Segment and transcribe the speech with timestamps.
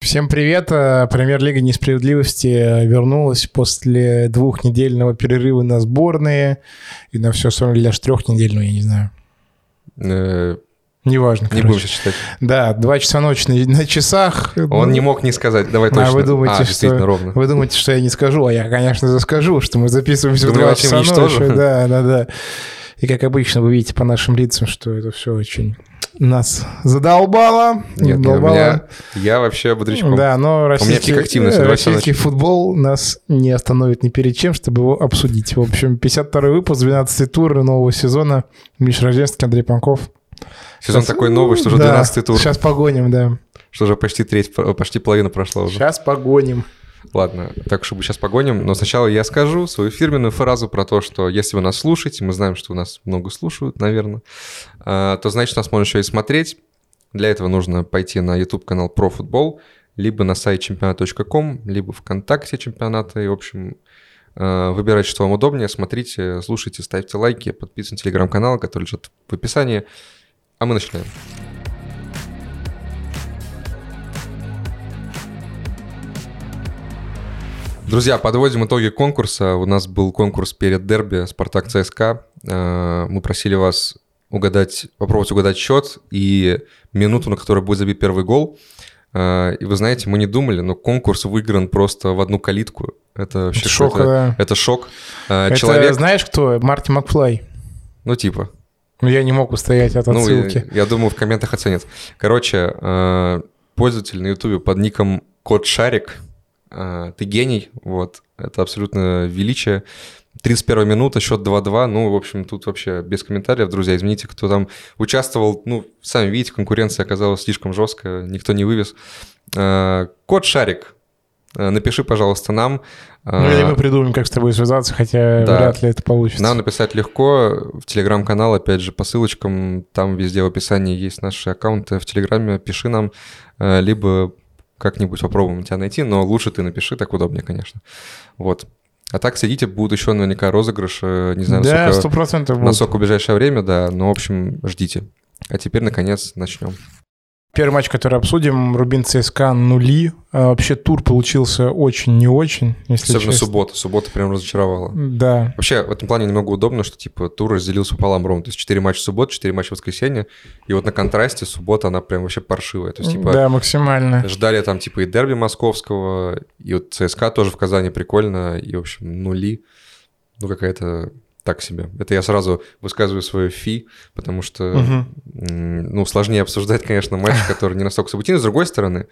[0.00, 0.72] Всем привет!
[0.72, 2.46] Э, Премьер-лига несправедливости
[2.86, 6.58] вернулась после двухнедельного перерыва на сборные
[7.12, 9.10] и на все остальное, или даже трехнедельного, я не знаю.
[9.98, 10.56] Э,
[11.04, 12.14] Неважно, Не будем сейчас читать.
[12.40, 14.54] Да, два часа ночи на, на часах.
[14.70, 15.70] Он не мог не сказать.
[15.70, 16.08] Давай точно.
[16.08, 17.06] А вы думаете, а, что...
[17.06, 17.32] ровно.
[17.32, 20.52] Вы думаете, что я не скажу, а я, конечно же, скажу, что мы записываемся в
[20.54, 21.38] два часа ночи.
[21.54, 22.26] Да, да, да.
[22.96, 25.76] И как обычно, вы видите по нашим лицам, что это все очень
[26.18, 27.84] нас задолбало.
[27.96, 28.52] Нет, у задолбало.
[28.54, 28.82] меня...
[29.14, 30.16] Я вообще бодрячком.
[30.16, 34.82] Да, но российский, э, два часа российский футбол нас не остановит ни перед чем, чтобы
[34.82, 35.56] его обсудить.
[35.56, 38.44] В общем, 52-й выпуск, 12 тур нового сезона.
[38.78, 40.10] Миша Рождественский, Андрей Панков.
[40.80, 42.38] Сезон Сейчас- такой новый, что уже Да, 12 тур.
[42.38, 43.38] Сейчас погоним, да.
[43.70, 45.74] Что уже почти треть, почти половина прошла уже.
[45.74, 46.64] Сейчас погоним.
[47.12, 48.64] Ладно, так чтобы сейчас погоним.
[48.64, 52.32] Но сначала я скажу свою фирменную фразу про то, что если вы нас слушаете, мы
[52.32, 54.22] знаем, что у нас много слушают, наверное,
[54.80, 56.58] а, то значит, нас можно еще и смотреть.
[57.12, 59.60] Для этого нужно пойти на YouTube-канал про футбол,
[59.96, 63.20] либо на сайт чемпионат.ком, либо ВКонтакте чемпионата.
[63.20, 63.76] И, в общем,
[64.36, 65.68] э, выбирайте, что вам удобнее.
[65.68, 69.84] Смотрите, слушайте, ставьте лайки, подписывайтесь на телеграм-канал, который лежит в описании.
[70.58, 71.06] А мы начинаем.
[77.90, 79.56] Друзья, подводим итоги конкурса.
[79.56, 82.24] У нас был конкурс перед дерби Спартак ЦСКА.
[82.48, 83.96] Э, Мы просили вас
[84.30, 86.60] угадать, попробовать угадать счет и
[86.92, 88.58] минуту, на которой будет забит первый гол.
[89.12, 92.94] Э, И вы знаете, мы не думали, но конкурс выигран просто в одну калитку.
[93.16, 94.36] Это вообще Шок, какой-то- да.
[94.38, 94.88] Это шок.
[95.28, 96.60] Э, Это Человек, знаешь кто?
[96.62, 97.42] Марти Макфлай.
[98.04, 98.50] ну типа,
[99.00, 100.64] Ну, я не мог устоять от ну, отсылки.
[100.70, 101.84] я, я думаю, в комментах оценят.
[102.18, 102.72] Короче,
[103.74, 106.18] пользователь на Ютубе под ником Кот Шарик,
[106.70, 109.82] ты гений, вот, это абсолютно величие.
[110.42, 114.68] 31 минута, счет 2-2, ну, в общем, тут вообще без комментариев, друзья, извините, кто там
[114.96, 118.94] участвовал, ну, сами видите, конкуренция оказалась слишком жесткая, никто не вывез.
[119.56, 120.94] Э, Кот Шарик,
[121.56, 122.80] э, напиши, пожалуйста, нам.
[123.24, 125.58] Ну, или мы придумаем, как с тобой связаться, хотя Да.
[125.58, 126.42] вряд ли это получится.
[126.42, 131.50] нам написать легко в телеграм-канал, опять же, по ссылочкам, там везде в описании есть наши
[131.50, 133.10] аккаунты в телеграме, пиши нам,
[133.58, 134.32] либо
[134.80, 137.80] как-нибудь попробуем тебя найти, но лучше ты напиши, так удобнее, конечно.
[138.38, 138.66] Вот.
[139.12, 142.66] А так следите, будут еще наверняка розыгрыши, не знаю, да, насколько, сто процентов будет.
[142.66, 145.04] насколько в ближайшее время, да, но, в общем, ждите.
[145.48, 146.74] А теперь, наконец, начнем.
[147.52, 150.12] Первый матч, который обсудим, Рубин ЦСКА нули.
[150.30, 153.46] А, вообще тур получился очень не очень, если Особенно честно.
[153.46, 153.76] суббота.
[153.76, 154.92] Суббота прям разочаровала.
[154.94, 155.52] Да.
[155.56, 158.44] Вообще, в этом плане немного удобно, что, типа, тур разделился пополам ровно.
[158.44, 160.28] То есть 4 матча в субботу, 4 матча в воскресенье.
[160.68, 162.92] И вот на контрасте суббота, она прям вообще паршивая.
[162.92, 164.28] То есть, типа, да, максимально.
[164.28, 168.78] ждали там, типа, и дерби московского, и вот ЦСКА тоже в Казани прикольно, и, в
[168.80, 169.64] общем, нули.
[170.40, 171.10] Ну, какая-то
[171.50, 171.90] так себе.
[171.98, 175.06] Это я сразу высказываю свою фи, потому что, м,
[175.94, 178.38] ну, сложнее обсуждать, конечно, матч, который не настолько событийный.
[178.38, 179.06] С другой стороны,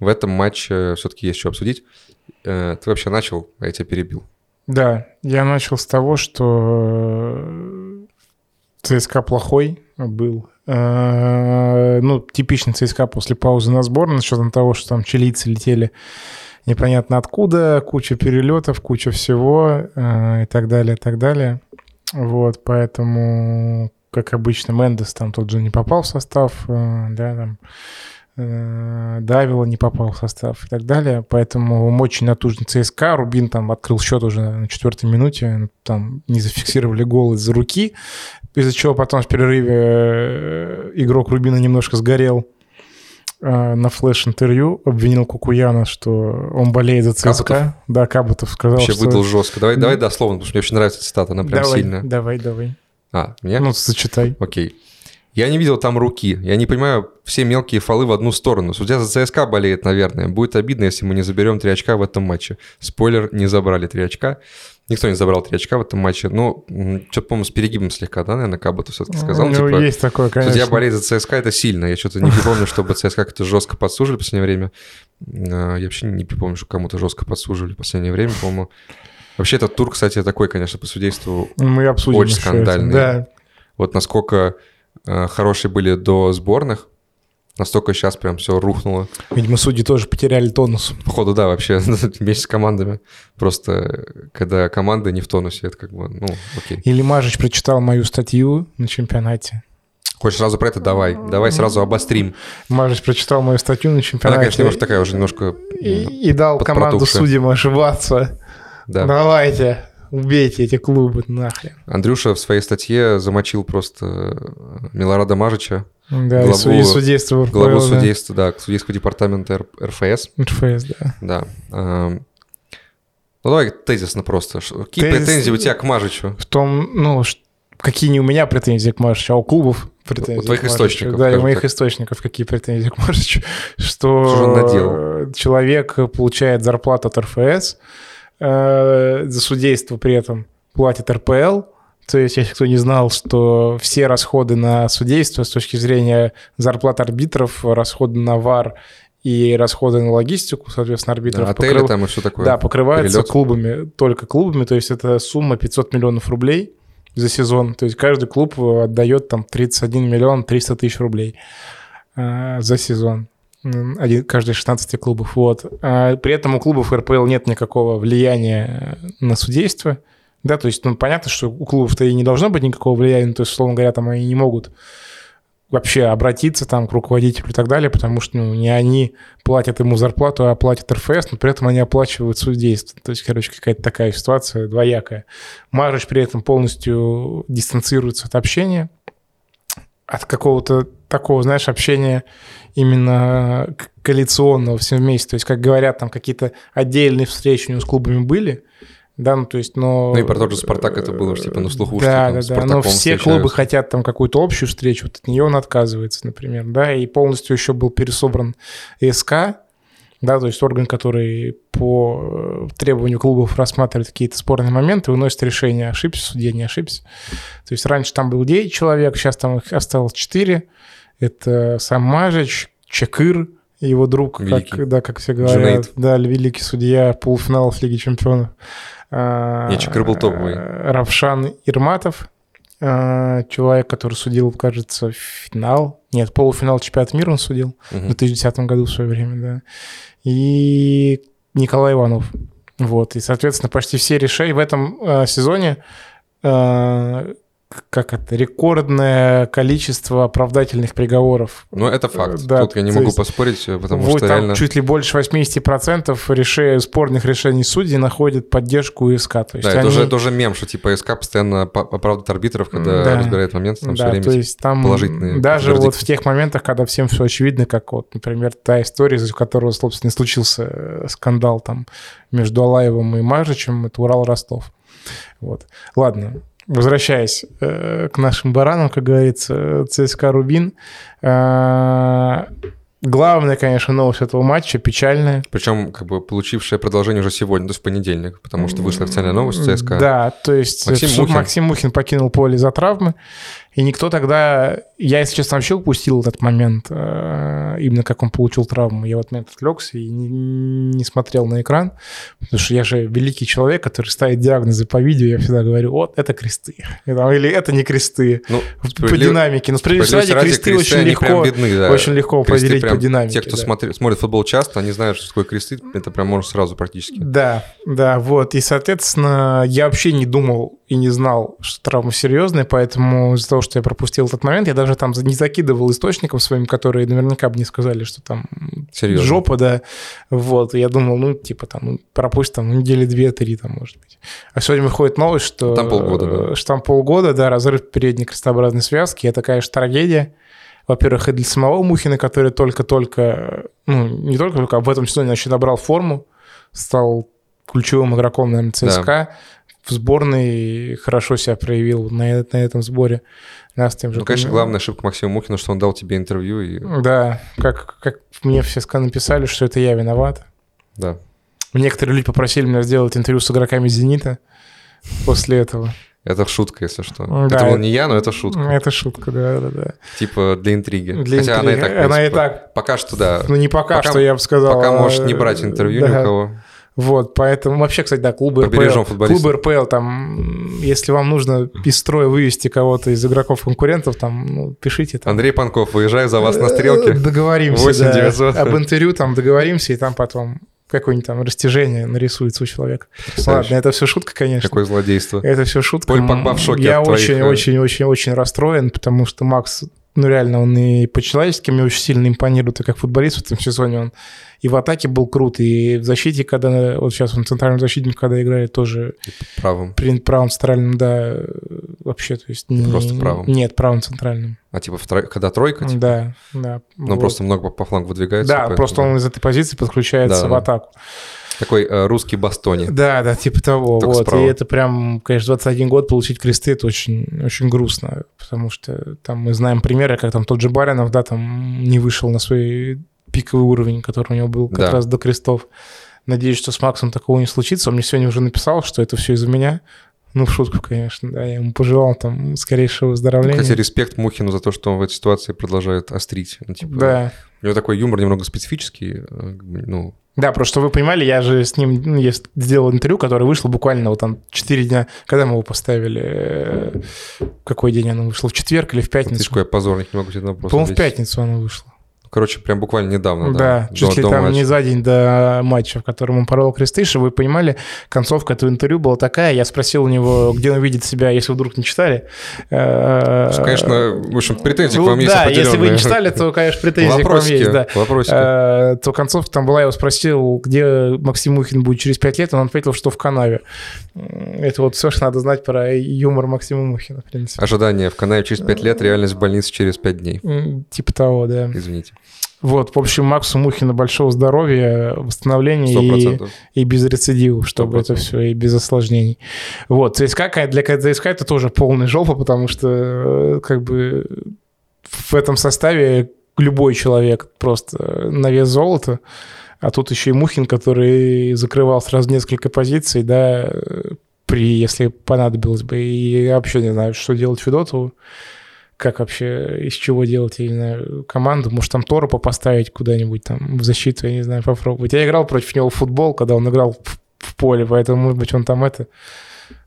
[0.00, 1.84] в этом матче все-таки есть что обсудить.
[2.44, 4.24] Э, Ты вообще начал, а я тебя перебил.
[4.66, 8.06] Да, я начал с того, что э,
[8.82, 10.48] ЦСКА плохой был.
[10.66, 15.90] Э, Ну, типичный ЦСКА после паузы на сборной, с учетом того, что там чилийцы летели
[16.66, 19.82] непонятно откуда, куча перелетов, куча всего
[20.42, 21.60] и так далее, и так далее.
[22.14, 27.58] Вот, поэтому, как обычно, Мендес там тот же не попал в состав, э, да, там,
[28.36, 31.24] э, Давила не попал в состав и так далее.
[31.28, 33.16] Поэтому им очень натужный ЦСКА.
[33.16, 35.68] Рубин там открыл счет уже на четвертой минуте.
[35.82, 37.94] Там не зафиксировали гол из-за руки.
[38.54, 42.46] Из-за чего потом в перерыве э, игрок Рубина немножко сгорел
[43.44, 44.80] на флеш-интервью.
[44.84, 46.10] Обвинил Кукуяна, что
[46.54, 47.44] он болеет за ЦСКА.
[47.44, 47.72] Кабутов?
[47.88, 49.04] Да, Кабутов сказал, Вообще что...
[49.04, 49.60] выдал жестко.
[49.60, 52.02] Давай, давай дословно, потому что мне очень нравится цитата, она прям давай, сильная.
[52.02, 52.74] давай, давай.
[53.12, 53.60] А, мне?
[53.60, 54.34] Ну, зачитай.
[54.40, 54.74] Окей.
[55.34, 56.38] Я не видел там руки.
[56.42, 58.72] Я не понимаю все мелкие фолы в одну сторону.
[58.72, 60.28] Судья за ЦСКА болеет, наверное.
[60.28, 62.56] Будет обидно, если мы не заберем три очка в этом матче.
[62.78, 64.38] Спойлер, не забрали три очка.
[64.90, 66.28] Никто не забрал три очка в этом матче.
[66.28, 66.66] Ну,
[67.10, 69.48] что-то, по-моему, с перегибом слегка, да, наверное, Кабата все-таки сказал.
[69.48, 70.52] ну, типа, есть такое, конечно.
[70.52, 71.86] Судья болеет за ЦСКА, это сильно.
[71.86, 74.72] Я что-то не припомню, чтобы ЦСКА как-то жестко подсужили в последнее время.
[75.50, 78.68] А, Я вообще не припомню, что кому-то жестко подсужили в последнее время, по-моему.
[79.38, 82.40] Вообще этот тур, кстати, такой, конечно, по судейству Мы обсудим очень это.
[82.42, 82.92] скандальный.
[82.92, 83.26] Да,
[83.78, 84.54] вот насколько
[85.06, 86.88] э, хорошие были до сборных,
[87.58, 89.08] настолько сейчас прям все рухнуло.
[89.30, 90.92] видимо, судьи тоже потеряли тонус.
[91.04, 93.00] Походу, да, вообще, вместе с командами.
[93.36, 96.80] Просто, когда команда не в тонусе, это как бы, ну, окей.
[96.84, 99.62] Или Мажич прочитал мою статью на чемпионате.
[100.18, 100.80] Хочешь сразу про это?
[100.80, 101.16] Давай.
[101.30, 102.34] Давай сразу обострим.
[102.68, 104.40] Мажич прочитал мою статью на Она, чемпионате.
[104.40, 105.54] конечно, немножко такая уже немножко...
[105.80, 108.40] и, и дал команду судьям ошибаться.
[108.86, 109.06] Да.
[109.06, 109.84] Давайте.
[110.14, 111.72] Убейте эти клубы нахрен.
[111.86, 117.50] Андрюша в своей статье замочил просто э, Милорада Мажича, Да, и Главу- и судейство в
[117.50, 117.98] главу РПЛ, да.
[118.00, 120.30] судейства, да, судейского департамента Р- РФС.
[120.40, 121.14] РФС, да.
[121.20, 121.44] Да.
[121.76, 122.26] эм.
[123.42, 124.60] Ну давай тезисно просто.
[124.60, 126.34] Какие Тезис- претензии у тебя к Мажичу?
[126.38, 127.22] В том, ну,
[127.76, 130.38] какие не у меня претензии к Машичу, а у клубов претензии.
[130.40, 131.70] У твоих источников, Да, и моих так.
[131.70, 133.40] источников какие претензии к Машичу.
[133.76, 135.32] Что, Что же он наделал?
[135.32, 137.76] человек получает зарплату от РФС,
[138.44, 141.62] э, за судейство при этом платит РПЛ,
[142.06, 147.00] то есть, если кто не знал, что все расходы на судейство с точки зрения зарплат
[147.00, 148.74] арбитров, расходы на ВАР
[149.22, 152.44] и расходы на логистику, соответственно, арбитров Да, отели покрыв- там и все такое.
[152.44, 153.30] да, покрывается Перелет.
[153.30, 156.74] клубами, только клубами, то есть это сумма 500 миллионов рублей
[157.14, 157.74] за сезон.
[157.74, 161.36] То есть каждый клуб отдает там 31 миллион 300 тысяч рублей
[162.16, 163.28] э, за сезон.
[163.64, 165.36] Один, каждый из 16 клубов.
[165.36, 165.64] Вот.
[165.82, 169.98] А при этом у клубов РПЛ нет никакого влияния на судейство.
[170.42, 173.42] Да, то есть, ну, понятно, что у клубов-то и не должно быть никакого влияния, то
[173.42, 174.70] есть, условно говоря, там они не могут
[175.70, 179.96] вообще обратиться там к руководителю и так далее, потому что ну, не они платят ему
[179.96, 183.00] зарплату, а платят РФС, но при этом они оплачивают судейство.
[183.02, 185.24] То есть, короче, какая-то такая ситуация двоякая.
[185.70, 188.90] Марыч при этом полностью дистанцируется от общения,
[190.06, 190.88] от какого-то
[191.18, 192.24] такого, знаешь, общения
[192.74, 195.30] именно к- коалиционного всем вместе.
[195.30, 198.64] То есть, как говорят, там какие-то отдельные встречи у него с клубами были,
[199.16, 200.12] да, ну то есть, но...
[200.12, 202.54] Ну и про тот же «Спартак» это было, что, типа, на слуху, Да, там да,
[202.56, 203.18] да, но все клубы
[203.48, 203.54] встречаются.
[203.56, 207.74] хотят там какую-то общую встречу, вот от нее он отказывается, например, да, и полностью еще
[207.74, 208.56] был пересобран
[209.12, 209.32] СК,
[210.20, 215.90] да, то есть орган, который по э, требованию клубов рассматривает какие-то спорные моменты, выносит решение,
[215.90, 217.02] ошибся судья, не ошибся.
[217.68, 220.64] То есть раньше там был 9 человек, сейчас там их осталось 4.
[221.20, 223.48] Это сам Мажич, Чакыр,
[223.80, 224.70] его друг, Великий.
[224.70, 225.92] как, да, как все говорят, Джунейд.
[225.96, 228.48] да, великий судья полуфиналов Лиги Чемпионов.
[229.10, 230.54] А, Не, Чакыр был топовый.
[230.54, 232.28] Равшан Ирматов,
[232.80, 236.00] а, человек, который судил, кажется, финал.
[236.12, 238.06] Нет, полуфинал чемпионата мира он судил в Мгм.
[238.08, 239.62] 2010 году в свое время, да.
[240.24, 241.20] И
[241.54, 242.30] Николай Иванов.
[242.78, 243.14] Вот.
[243.16, 245.76] И, соответственно, почти все решения в этом э, сезоне
[246.42, 247.34] э,
[247.90, 251.66] как это, рекордное количество оправдательных приговоров.
[251.70, 252.44] Ну, это факт.
[252.46, 254.54] Да, Тут я не могу есть поспорить, э, потому Вот что там реально...
[254.56, 259.32] чуть ли больше 80% реши- спорных решений судей находят поддержку ИСК.
[259.32, 262.30] То есть Да, это они- уже, это уже мем, что типа СК постоянно по- оправдывает
[262.30, 263.16] арбитров, когда Да.
[263.18, 265.86] разбирает момент, там все да, время то есть там положительные даже вердикты.
[265.86, 269.70] вот в тех моментах, когда всем все очевидно, как вот, например, та история, из-за которого,
[269.70, 271.86] собственно, и случился э, скандал там
[272.30, 274.72] между Алаевым и Мажичем, это Урал-Ростов.
[275.40, 275.66] Вот.
[275.96, 280.72] Ладно, возвращаясь э, к нашим баранам, как говорится, э, ЦСКА Рубин.
[281.22, 282.46] Э,
[283.02, 285.42] главная, конечно, новость этого матча, печальная.
[285.50, 289.32] Причем, как бы, получившее продолжение уже сегодня, то есть в понедельник, потому что вышла официальная
[289.32, 289.98] новость ЦСКА.
[289.98, 291.34] Да, то есть Максим Максим, Мухин.
[291.34, 293.14] Максим Мухин покинул поле за травмы,
[293.74, 294.78] и никто тогда...
[294.96, 299.04] Я, если честно, вообще упустил этот момент, э, именно как он получил травму.
[299.04, 301.92] Я в этот момент отвлекся и не, не смотрел на экран,
[302.38, 306.12] потому что я же великий человек, который ставит диагнозы по видео, я всегда говорю, вот,
[306.16, 306.76] это кресты.
[307.06, 308.42] Или это не кресты.
[308.48, 309.72] Ну, По справедлив- динамике.
[309.72, 311.90] Но справедливости ради, справедливости кресты, ради, очень легко, видны, да.
[311.90, 313.34] очень легко Кресты определить по динамике.
[313.34, 313.62] Те, кто да.
[313.62, 317.18] смотри- смотрит футбол часто, они знают, что такое кресты, это прям можно сразу практически.
[317.18, 318.54] Да, да, вот.
[318.54, 323.62] И, соответственно, я вообще не думал и не знал, что травма серьезная, поэтому из-за того,
[323.62, 327.58] что я пропустил этот момент, я даже там не закидывал источникам своим, которые наверняка бы
[327.58, 328.44] не сказали, что там
[328.92, 329.24] Серьезно.
[329.24, 329.80] жопа, да.
[330.28, 330.74] Вот.
[330.74, 334.18] Я думал, ну, типа там, ну, пропусть там ну, недели две-три, там, может быть.
[334.52, 335.74] А сегодня выходит новость, что...
[335.74, 336.54] Там полгода, да.
[336.54, 339.26] Что там полгода, да, разрыв передней крестообразной связки.
[339.26, 340.34] Это, конечно, трагедия.
[340.86, 345.48] Во-первых, и для самого Мухина, который только-только, ну, не только-только, а в этом сезоне вообще
[345.48, 346.26] набрал форму,
[346.72, 347.30] стал
[347.66, 349.34] ключевым игроком, наверное, ЦСКА.
[349.84, 353.20] В сборной хорошо себя проявил на, э- на этом сборе.
[353.76, 356.78] Нас тем же Ну, конечно, главная ошибка Максима Мухина, что он дал тебе интервью, и
[357.02, 360.44] Да, как, как мне все написали, что это я виноват.
[360.96, 361.18] да.
[361.74, 364.38] Некоторые люди попросили меня сделать интервью с игроками «Зенита»
[365.26, 365.92] после этого.
[366.22, 367.26] Это шутка, если что.
[367.26, 368.60] Да, это был это- не я, но это шутка.
[368.60, 369.94] Это шутка, да, да, да.
[370.18, 371.10] Типа для интриги.
[371.12, 371.94] Для Хотя она и интриги.
[371.94, 372.74] так, Она и принципе, так.
[372.74, 373.42] Пока что, да.
[373.48, 374.72] Ну, не пока, Пока- что я бы сказал.
[374.74, 376.20] Пока а, можешь не брать интервью ни да.
[376.20, 376.50] у кого.
[376.96, 382.28] Вот, поэтому вообще, кстати, да, клубы РПЛ, клубы РПЛ, там, если вам нужно из строя
[382.28, 385.18] вывести кого-то из игроков-конкурентов, там, ну, пишите.
[385.18, 385.32] Там.
[385.32, 387.12] Андрей Панков, выезжаю за вас на Э, стрелке.
[387.14, 388.12] Договоримся, 8 да.
[388.12, 388.56] 900.
[388.56, 393.06] Об интервью там договоримся, и там потом какое-нибудь там растяжение нарисуется у человека.
[393.26, 393.50] Потрясающе.
[393.50, 394.68] Ладно, это все шутка, конечно.
[394.68, 395.40] Какое злодейство.
[395.42, 396.06] Это все шутка.
[396.06, 399.44] Поль Погба в шоке Я от твоих, очень, э, очень, очень, очень расстроен, потому что
[399.44, 399.82] Макс
[400.16, 404.00] ну реально, он и по-человечески мне очень сильно импонирует, и как футболист в этом сезоне
[404.00, 404.12] он
[404.64, 408.42] и в атаке был крут, и в защите, когда, вот сейчас он центральным защитником, когда
[408.42, 409.14] играет, тоже...
[409.26, 409.92] И правым.
[409.92, 411.36] При, правым центральным, да,
[412.02, 412.70] вообще, то есть...
[412.70, 413.46] Не, Просто правым?
[413.46, 414.56] Нет, правым центральным.
[414.70, 415.20] А типа, втро...
[415.20, 415.84] когда тройка?
[415.84, 416.00] Типа?
[416.00, 416.80] Да, да.
[416.96, 417.20] Ну, вот.
[417.20, 418.54] просто много по флангу выдвигается.
[418.54, 418.76] Да, поэтому...
[418.78, 420.88] просто он из этой позиции подключается да, в атаку.
[421.58, 422.86] Такой э, русский Бастони.
[422.86, 424.00] Да, да, типа того.
[424.00, 424.26] Только вот.
[424.26, 424.44] Справа.
[424.44, 429.38] И это прям, конечно, 21 год получить кресты, это очень, очень грустно, потому что там
[429.38, 433.64] мы знаем примеры, как там тот же Баринов, да, там не вышел на свой пиковый
[433.64, 434.90] уровень, который у него был как да.
[434.90, 435.66] раз до крестов.
[436.26, 437.90] Надеюсь, что с Максом такого не случится.
[437.90, 439.80] Он мне сегодня уже написал, что это все из-за меня.
[440.32, 441.44] Ну, в шутку, конечно, да.
[441.44, 443.60] Я ему пожелал там скорейшего выздоровления.
[443.60, 446.58] Кстати, респект Мухину за то, что он в этой ситуации продолжает острить.
[446.66, 447.32] Ну, типа, да.
[447.62, 449.22] У него такой юмор немного специфический.
[449.28, 453.44] Э, ну, да, просто вы понимали, я же с ним ну, я сделал интервью, которое
[453.44, 455.06] вышло буквально вот там 4 дня.
[455.26, 456.20] Когда мы его поставили?
[456.24, 457.00] Э,
[457.62, 458.48] какой день оно вышло?
[458.48, 459.44] В четверг или в пятницу?
[459.44, 461.93] Ты какой позорник, не могу тебе на вопрос По-моему, в пятницу оно вышло.
[462.34, 463.88] Короче, прям буквально недавно, да.
[463.88, 464.54] Да, чуть до, ли до там матча.
[464.56, 467.76] не за день до матча, в котором он порвал кресты, чтобы вы понимали,
[468.08, 469.52] концовка этого интервью была такая.
[469.52, 472.24] Я спросил у него, где он видит себя, если вдруг не читали.
[472.70, 476.50] Э, конечно, в общем, претензии ну, к вам есть Да, если вы не читали, то,
[476.50, 477.70] конечно, претензии к вам есть.
[477.70, 477.86] Да.
[477.94, 478.34] Вопросики.
[478.34, 482.52] Э, то концовка там была, я его спросил, где Максим Мухин будет через пять лет,
[482.52, 483.60] он ответил, что в канаве.
[484.14, 487.62] Это вот все, что надо знать про юмор Максима Мухина, в принципе.
[487.62, 490.40] Ожидание в канаве через пять лет, реальность в больнице через пять дней.
[490.90, 491.70] Типа того, да.
[491.74, 492.12] Извините.
[492.62, 496.38] Вот, в общем, Максу Мухину большого здоровья, восстановления
[496.74, 498.00] и, и без рецидивов, чтобы 100%.
[498.00, 499.38] это все, и без осложнений.
[499.90, 504.26] Вот, ЦСКА, для ЦСКА это тоже полный жопа, потому что э, как бы
[505.02, 509.18] в этом составе любой человек просто на вес золота,
[509.80, 513.70] а тут еще и Мухин, который закрывал сразу несколько позиций, да,
[514.46, 515.98] при, если понадобилось бы.
[515.98, 518.12] И я вообще не знаю, что делать Федотову
[518.96, 521.70] как вообще, из чего делать, я не знаю, команду.
[521.70, 525.12] Может, там Торопа поставить куда-нибудь там в защиту, я не знаю, попробовать.
[525.12, 528.54] Я играл против него в футбол, когда он играл в, в поле, поэтому, может быть,
[528.54, 529.08] он там это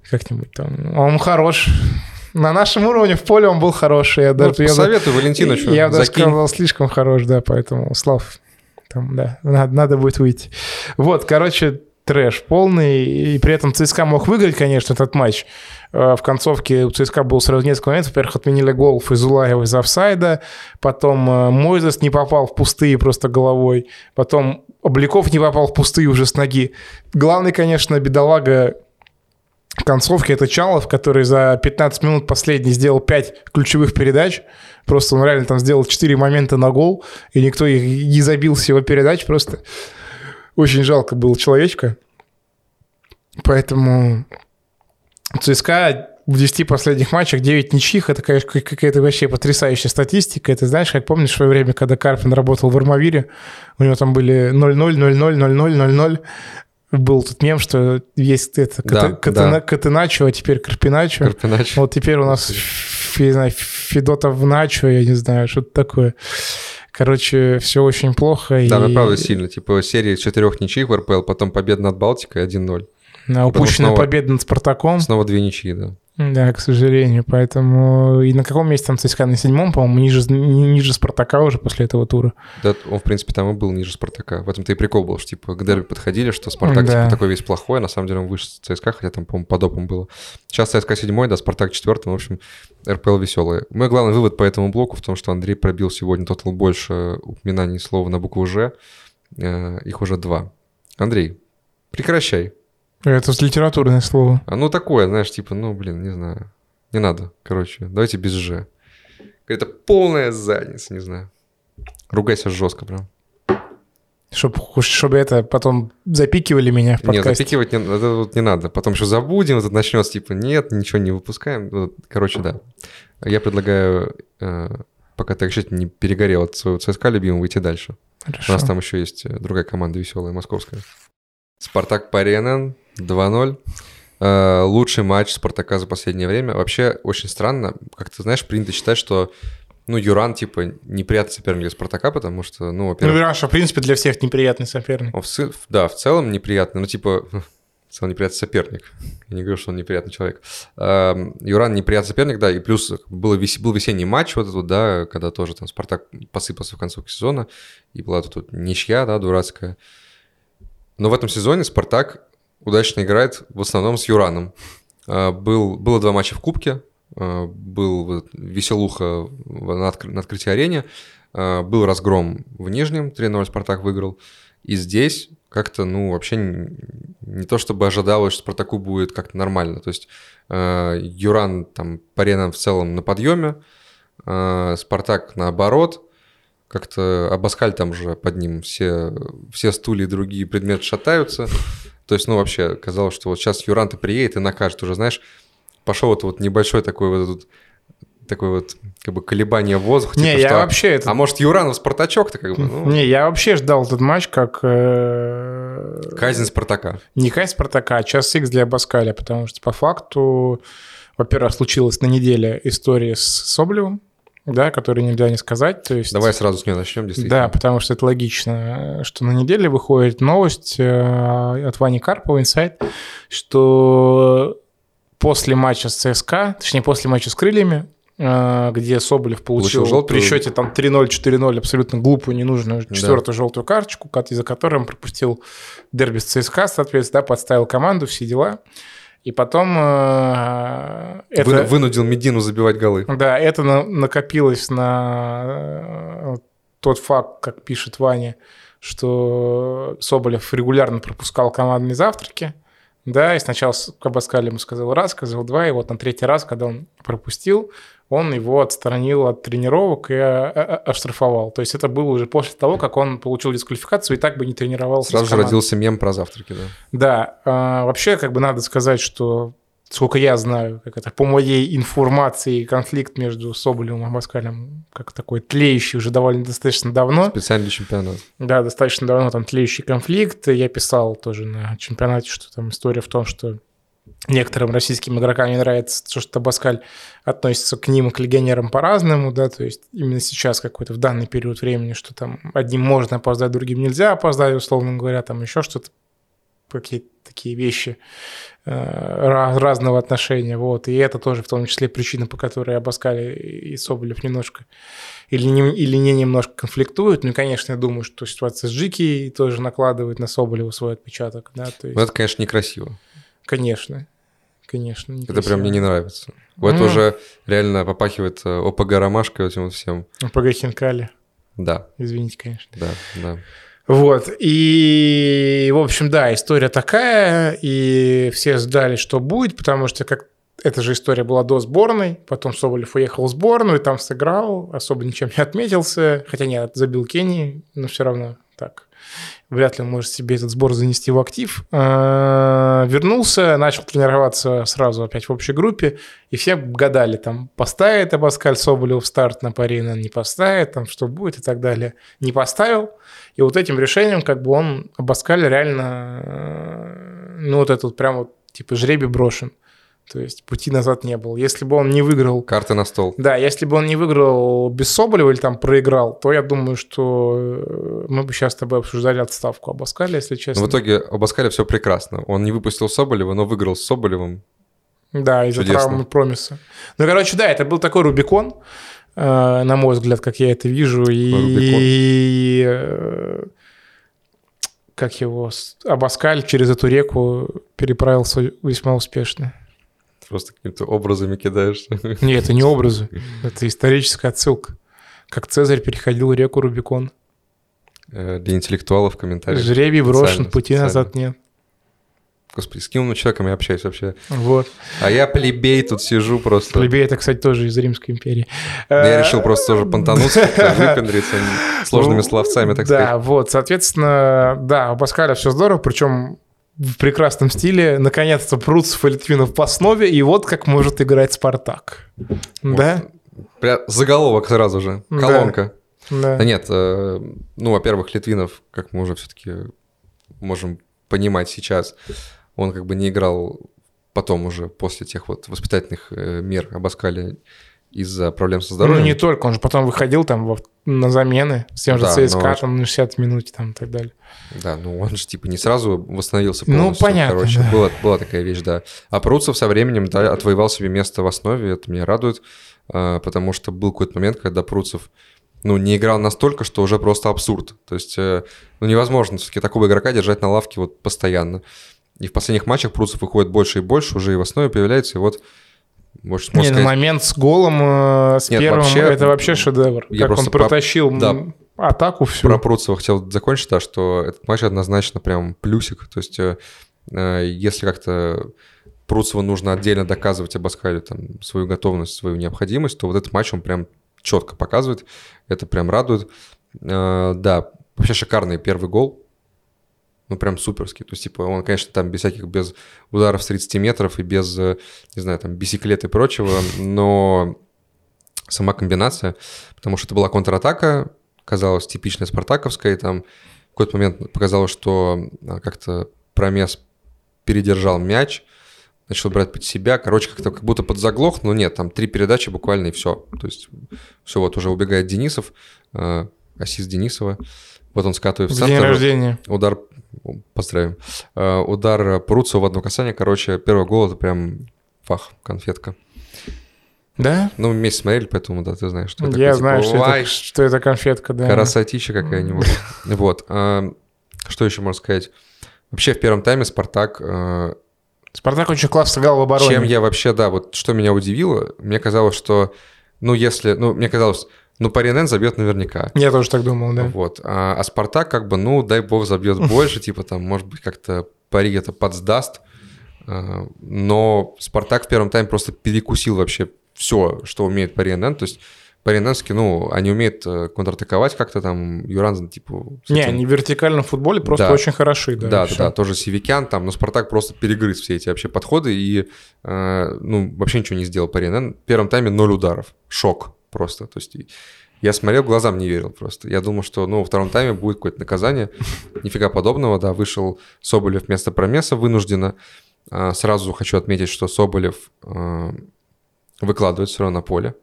[0.09, 0.97] как-нибудь там...
[0.97, 1.67] Он хорош.
[2.33, 4.25] На нашем уровне в поле он был хороший.
[4.25, 5.71] Я даже, ну, посоветую я, Валентиновичу.
[5.71, 8.39] Я даже сказал, слишком хорош, да, поэтому, Слав,
[8.89, 10.49] там, да, надо, надо будет выйти.
[10.97, 15.45] Вот, короче, трэш полный, и при этом ЦСКА мог выиграть, конечно, этот матч.
[15.91, 18.11] Э, в концовке у ЦСКА было сразу несколько моментов.
[18.11, 20.41] Во-первых, отменили гол Файзулаева из офсайда,
[20.79, 26.07] потом э, Мойзес не попал в пустые просто головой, потом Обликов не попал в пустые
[26.07, 26.73] уже с ноги.
[27.13, 28.75] Главный, конечно, бедолага
[29.83, 34.41] концовки это Чалов, который за 15 минут последний сделал 5 ключевых передач.
[34.85, 37.03] Просто он реально там сделал 4 момента на гол,
[37.33, 39.25] и никто их не забил с его передач.
[39.25, 39.59] Просто
[40.55, 41.97] очень жалко было человечка.
[43.43, 44.25] Поэтому
[45.39, 48.09] ЦСКА в 10 последних матчах 9 ничьих.
[48.09, 50.51] Это, конечно, какая-то вообще потрясающая статистика.
[50.51, 53.27] Это знаешь, как помнишь в свое время, когда Карпин работал в Армавире,
[53.77, 56.19] у него там были 0-0, 0-0, 0-0, 0-0.
[56.91, 59.61] Был тут мем, что есть это да, Катена, да.
[59.61, 61.25] Катеначо, а теперь Карпиначо.
[61.25, 61.81] Карпиначо.
[61.81, 62.53] Вот теперь у нас,
[63.17, 66.15] я не знаю, Федотов Начо, я не знаю, что-то такое.
[66.91, 68.65] Короче, все очень плохо.
[68.69, 68.93] Да, и...
[68.93, 69.49] правда сильно.
[69.49, 72.87] Типа серия четырех ничьих в РПЛ, потом победа над Балтикой 1-0.
[73.27, 75.01] На упущенная снова, победа над Спартаком.
[75.01, 75.93] Снова две ничьи, да.
[76.17, 77.23] Да, к сожалению.
[77.23, 78.21] Поэтому...
[78.21, 79.27] И на каком месте там ЦСКА?
[79.27, 82.33] На седьмом, по-моему, ниже, ниже Спартака уже после этого тура.
[82.63, 84.41] Да, он, в принципе, там и был ниже Спартака.
[84.41, 87.03] В этом-то и прикол был, что, типа, к дерби подходили, что Спартак, да.
[87.03, 89.63] типа, такой весь плохой, а на самом деле он выше ЦСКА, хотя там, по-моему, под
[89.63, 90.07] опом было.
[90.47, 92.39] Сейчас ЦСКА седьмой, да, Спартак четвертый, в общем,
[92.89, 93.61] РПЛ веселый.
[93.69, 97.79] Мой главный вывод по этому блоку в том, что Андрей пробил сегодня тотал больше упоминаний
[97.79, 98.71] слова на букву «Ж».
[99.37, 100.51] Э, их уже два.
[100.97, 101.39] Андрей,
[101.91, 102.53] прекращай.
[103.03, 104.41] Это литературное слово.
[104.45, 106.51] А ну такое, знаешь, типа, ну, блин, не знаю.
[106.91, 107.85] Не надо, короче.
[107.85, 108.65] Давайте без «ж».
[109.47, 111.31] Это полная задница, не знаю.
[112.09, 113.07] Ругайся жестко прям.
[114.29, 117.29] Чтобы, чтобы это потом запикивали меня в подкасте.
[117.29, 118.67] Нет, запикивать не, это вот не надо.
[118.69, 121.93] Потом еще забудем, вот начнется типа, нет, ничего не выпускаем.
[122.09, 122.59] Короче, да.
[123.23, 124.67] Я предлагаю, э,
[125.15, 127.95] пока ты вообще не перегорел от своего ЦСКА любимого, выйти дальше.
[128.25, 128.51] Хорошо.
[128.51, 130.81] У нас там еще есть э, другая команда веселая, московская.
[131.59, 133.57] Спартак Паренен 2-0.
[134.19, 136.53] Э, лучший матч Спартака за последнее время.
[136.53, 137.73] Вообще очень странно.
[137.95, 139.31] Как ты знаешь, принято считать, что
[139.87, 143.13] ну, Юран, типа, неприятный соперник для Спартака, потому что, ну, во-первых...
[143.13, 145.15] Ну, Юран, что, в принципе, для всех неприятный соперник.
[145.15, 148.91] В, да, в целом неприятный, ну, типа, в целом неприятный соперник.
[149.29, 150.41] Я не говорю, что он неприятный человек.
[150.75, 153.59] Эм, Юран неприятный соперник, да, и плюс был, вес...
[153.59, 157.47] был весенний матч вот этот, да, когда тоже там Спартак посыпался в концовке сезона,
[157.93, 159.77] и была тут, тут ничья, да, дурацкая.
[160.97, 162.27] Но в этом сезоне Спартак
[162.61, 164.53] удачно играет в основном с Юраном.
[165.07, 166.81] А, был, было два матча в Кубке,
[167.15, 170.85] э, был веселуха на, на открытии арене,
[171.33, 174.19] э, был разгром в Нижнем, 3-0 Спартак выиграл,
[174.63, 176.77] и здесь как-то, ну, вообще не,
[177.21, 179.79] не то чтобы ожидалось, что Спартаку будет как-то нормально.
[179.79, 180.09] То есть
[180.49, 183.55] Юран там по аренам в целом на подъеме,
[184.23, 186.06] Спартак наоборот,
[186.67, 189.13] как-то Абаскаль там же под ним все,
[189.51, 191.47] все стулья и другие предметы шатаются.
[192.05, 195.21] То есть, ну, вообще, казалось, что вот сейчас Юранты приедет и накажет уже, знаешь,
[195.83, 197.47] пошел вот, вот небольшой такой вот этот
[198.27, 200.19] такое вот как бы колебание в воздухе.
[200.19, 201.09] Не, типа, я что, вообще это...
[201.09, 202.63] А может, Юранов Спартачок-то как бы?
[202.63, 204.59] Ну, Не, я вообще ждал этот матч как...
[204.63, 206.99] э, казнь Спартака.
[207.15, 210.61] Не казнь Спартака, а час X для Абаскаля, потому что по факту,
[211.17, 214.01] во-первых, случилась на неделе история с Соблевым,
[214.47, 215.83] да, который нельзя не сказать.
[215.83, 217.43] То есть, Давай сразу с нее начнем, действительно.
[217.43, 222.81] Да, потому что это логично, что на неделе выходит новость э, от Вани Карпова, инсайт,
[223.27, 224.57] что
[225.19, 227.87] после матча с ЦСКА, точнее, после матча с Крыльями,
[228.17, 230.19] э, где Соболев получил, Получил желтую.
[230.21, 232.95] при счете там 3-0, 4-0 абсолютно глупую, ненужную Да.
[232.95, 235.43] четвертую желтую карточку, из-за которой он пропустил
[235.91, 238.59] дерби с ЦСКА, соответственно, да, подставил команду, все дела.
[239.27, 241.49] И потом э, это...
[241.49, 243.03] Вы- Вынудил Медину забивать голы.
[243.09, 246.35] Да, это на- накопилось на э,
[246.79, 248.37] тот факт, как пишет Ваня,
[248.79, 252.53] что Соболев регулярно пропускал командные завтраки.
[253.03, 256.67] Да, и сначала Кабаскаль ему сказал раз, сказал два, и вот на третий раз, когда
[256.67, 257.69] он пропустил,
[258.09, 261.51] он его отстранил от тренировок и э, э, оштрафовал.
[261.51, 264.53] То есть это было уже после того, как он получил дисквалификацию и так бы не
[264.53, 265.11] тренировался.
[265.11, 266.63] Сразу же родился мем про завтраки, да.
[266.91, 269.53] Да, а, вообще, как бы надо сказать, что
[269.89, 275.41] сколько я знаю, как это, по моей информации, конфликт между Соболевым и Абаскалем, как такой
[275.41, 277.29] тлеющий уже довольно достаточно давно.
[277.29, 278.17] Специальный чемпионат.
[278.39, 280.47] Да, достаточно давно там тлеющий конфликт.
[280.47, 283.57] Я писал тоже на чемпионате, что там история в том, что
[284.27, 286.81] некоторым российским игрокам не нравится то, что Абаскаль
[287.23, 291.61] относится к ним к легионерам по-разному, да, то есть именно сейчас какой-то в данный период
[291.61, 295.89] времени, что там одним можно опоздать, другим нельзя опоздать, условно говоря, там еще что-то,
[296.69, 297.97] какие-то такие вещи
[298.65, 303.77] э, разного отношения, вот, и это тоже в том числе причина, по которой Абаскаль и
[303.77, 304.65] Соболев немножко
[305.29, 307.23] или не, или не немножко конфликтуют.
[307.23, 311.51] Ну, и, конечно, я думаю, что ситуация с Джики тоже накладывает на Соболева свой отпечаток,
[311.53, 312.97] да, то есть, Но это, конечно, некрасиво.
[313.47, 314.05] Конечно,
[314.67, 315.17] конечно.
[315.27, 316.31] Это прям мне не нравится.
[316.55, 316.85] Вот Ну.
[316.85, 320.05] уже реально попахивает э, ОПГ ромашкой этим вот всем.
[320.33, 321.09] ПГ Хинкали,
[321.55, 322.71] Да, извините, конечно.
[322.75, 323.37] да, да.
[323.87, 330.25] Вот, и, в общем, да, история такая, и все ждали, что будет, потому что как
[330.61, 335.29] эта же история была до сборной, потом Соболев уехал в сборную, там сыграл, особо ничем
[335.37, 338.86] не отметился, хотя нет, забил Кенни, но все равно так.
[339.49, 341.63] Вряд ли он может себе этот сбор занести в актив.
[341.71, 345.99] А, Вернулся, начал тренироваться сразу опять в общей группе,
[346.31, 351.39] и все гадали, там, поставит Абаскаль Соболев старт на Парина, не поставит, там, что будет
[351.39, 351.93] и так далее.
[352.19, 352.91] Не поставил,
[353.35, 358.35] и вот этим решением как бы он, Абаскаль реально, э, ну вот этот прям вот
[358.51, 359.51] типа жребий брошен.
[360.11, 361.35] То есть пути назад не было.
[361.35, 362.41] Если бы он не выиграл...
[362.41, 363.13] Карты на стол.
[363.17, 367.35] Да, если бы он не выиграл без Соболева или там проиграл, то я думаю, что
[367.37, 370.61] э, мы бы сейчас с тобой обсуждали отставку Абаскаля, если честно.
[370.61, 372.23] Но в итоге у Баскаля все прекрасно.
[372.27, 374.43] Он не выпустил Соболева, но выиграл с Соболевым.
[375.11, 376.57] Да, из-за травмы Промиса.
[376.97, 378.53] Ну, короче, да, это был такой Рубикон,
[379.17, 381.03] э, на мой взгляд, как я это вижу.
[381.09, 383.43] И э,
[384.95, 385.49] как его...
[385.85, 389.53] Абаскаль через эту реку переправился весьма успешно.
[390.29, 391.99] Просто какими-то образами кидаешься.
[392.21, 393.09] Нет, это не образы,
[393.43, 394.75] это историческая отсылка.
[395.29, 397.11] Как Цезарь переходил реку Рубикон.
[398.11, 399.61] Э, Для интеллектуалов в комментариях.
[399.63, 400.83] Жребий брошен, пути специально.
[400.85, 401.37] назад нет.
[402.55, 404.15] Господи, с каким человеком я общаюсь вообще?
[404.29, 404.67] Вот.
[405.01, 406.73] А я плебей тут сижу просто.
[406.79, 408.47] Плебей это, кстати, тоже из Римской империи.
[408.89, 410.41] Я Э, решил просто тоже понтануться,
[410.77, 411.35] выпендриться
[411.85, 413.25] сложными Ну, словцами, так да, сказать.
[413.25, 416.39] вот, соответственно, да, у Паскаля все здорово, причем
[416.77, 417.97] в прекрасном стиле.
[417.99, 422.09] Наконец-то Пруцев и Литвинов в основе, и вот как может играть Спартак.
[422.61, 423.03] Да?
[423.59, 425.03] Прям заголовок сразу же.
[425.09, 425.73] Колонка.
[426.09, 426.37] Да.
[426.37, 427.19] Да нет, э,
[427.57, 429.51] ну, во-первых, Литвинов, как мы уже все-таки
[430.39, 431.95] можем понимать сейчас,
[432.55, 433.59] он как бы не играл
[434.13, 437.35] потом уже после тех вот воспитательных э, мер Абаскаля
[437.91, 439.05] из-за проблем со Ну, здоровьем.
[439.05, 442.49] не только, он же потом выходил там во- на замены с тем же Да, ЦСКА,
[442.49, 444.11] но- там на 60 минут там и так далее.
[444.61, 447.05] Да, ну он же типа не сразу восстановился Ну, полностью.
[447.07, 447.71] понятно, Короче, да.
[447.71, 448.83] была, была такая вещь, да.
[449.09, 452.41] А Пруцев со временем да, отвоевал себе место в основе, это меня радует,
[452.91, 455.09] а, потому что был какой-то момент, когда Пруцев
[455.63, 457.73] ну, не играл настолько, что уже просто абсурд.
[457.85, 458.43] То есть, э,
[458.79, 461.63] ну, невозможно все-таки такого игрока держать на лавке вот постоянно.
[462.19, 465.19] И в последних матчах Пруцев выходит больше и больше, уже и в основе появляется, и
[465.21, 465.41] вот
[466.23, 470.05] Может, Не, ну, сказать, момент с голом, э, с Нет, первым, вообще, это вообще шедевр.
[470.09, 471.35] я как он про- протащил м, да.
[471.77, 472.47] атаку всю.
[472.47, 476.07] про Пруцева хотел закончить, да, что этот матч однозначно прям плюсик.
[476.07, 476.57] То есть, э,
[477.11, 478.51] э, если как-то
[479.05, 483.61] Пруцеву нужно отдельно доказывать Абаскалю там, свою готовность, свою необходимость, то вот этот матч он
[483.61, 483.87] прям
[484.21, 485.05] четко показывает.
[485.47, 486.29] Это прям радует.
[486.81, 489.23] Э, да, вообще шикарный первый гол.
[490.29, 491.05] Ну, прям суперский.
[491.05, 492.73] То есть, типа, он, конечно, там без всяких, без
[493.11, 494.77] ударов с 30 метров и без, э,
[495.15, 497.57] не знаю, там, бисиклет и прочего, но
[498.49, 499.35] сама комбинация,
[499.75, 501.11] потому что это была контратака,
[501.45, 506.79] казалось типичная спартаковская, и там в какой-то момент показалось, что а, как-то Промес
[507.45, 508.43] передержал мяч,
[509.07, 512.87] начал брать под себя, короче, как-то как будто подзаглох, но нет, там три передачи буквально
[512.87, 513.25] и все.
[513.39, 513.69] То есть
[514.23, 515.53] все, вот уже убегает Денисов,
[515.93, 517.37] э, ассист Денисова,
[517.97, 518.87] вот он скатывает в В день центр.
[518.89, 519.39] рождения.
[519.47, 519.79] Удар,
[520.53, 520.97] поздравим,
[521.35, 524.67] Э, удар Пруцу в одно касание, короче, первый гол это прям
[525.03, 525.95] фах, конфетка.
[527.17, 527.49] Да?
[527.57, 529.39] Ну, вместе смотрели, поэтому, да, ты знаешь, что это.
[529.39, 531.49] Я такое, знаю, типа, что «Ай, это, что это конфетка, да.
[531.49, 532.67] Красотища какая-нибудь.
[533.05, 533.45] Вот.
[533.49, 533.91] а,
[534.47, 535.31] Что еще можно сказать?
[535.89, 537.19] Вообще в первом тайме Спартак...
[537.19, 537.73] э,
[538.33, 539.71] Спартак очень классно сыграл в обороне.
[539.71, 542.71] Чем я вообще, да, вот что меня удивило, мне казалось, что,
[543.19, 543.73] ну, если...
[543.73, 544.45] Ну, мне казалось,
[544.79, 546.11] ну, Паринен забьет наверняка.
[546.15, 547.03] Я тоже так думал, да.
[547.05, 547.39] Вот.
[547.43, 551.27] А, а Спартак как бы, ну, дай бог, забьет больше, типа там, может быть, как-то
[551.49, 552.61] пари это подсдаст.
[553.25, 558.35] А, Но Спартак в первом тайме просто перекусил вообще все, что умеет Паринен.
[558.35, 558.59] То есть
[559.03, 562.85] Париненский, ну, они умеют э, контратаковать как-то там, Юран, типа...
[563.05, 564.73] с Не, этим- они в вертикальном футболе просто Да.
[564.73, 565.47] очень хороши, да.
[565.47, 569.29] да, да, тоже Сивикян там, но Спартак просто перегрыз все эти вообще подходы и,
[569.63, 571.75] э, ну, вообще ничего не сделал по РНН.
[571.75, 572.93] В первом тайме ноль ударов.
[573.07, 574.05] Шок просто.
[574.05, 574.35] То есть
[575.01, 576.49] я смотрел, глазам не верил просто.
[576.49, 578.69] Я думал, что, ну, во втором тайме будет какое-то наказание.
[579.23, 582.55] Нифига подобного, да, вышел Соболев вместо Промеса вынужденно.
[583.11, 585.71] А, Сразу хочу отметить, что Соболев э,
[586.61, 587.75] выкладывает все равно на поле.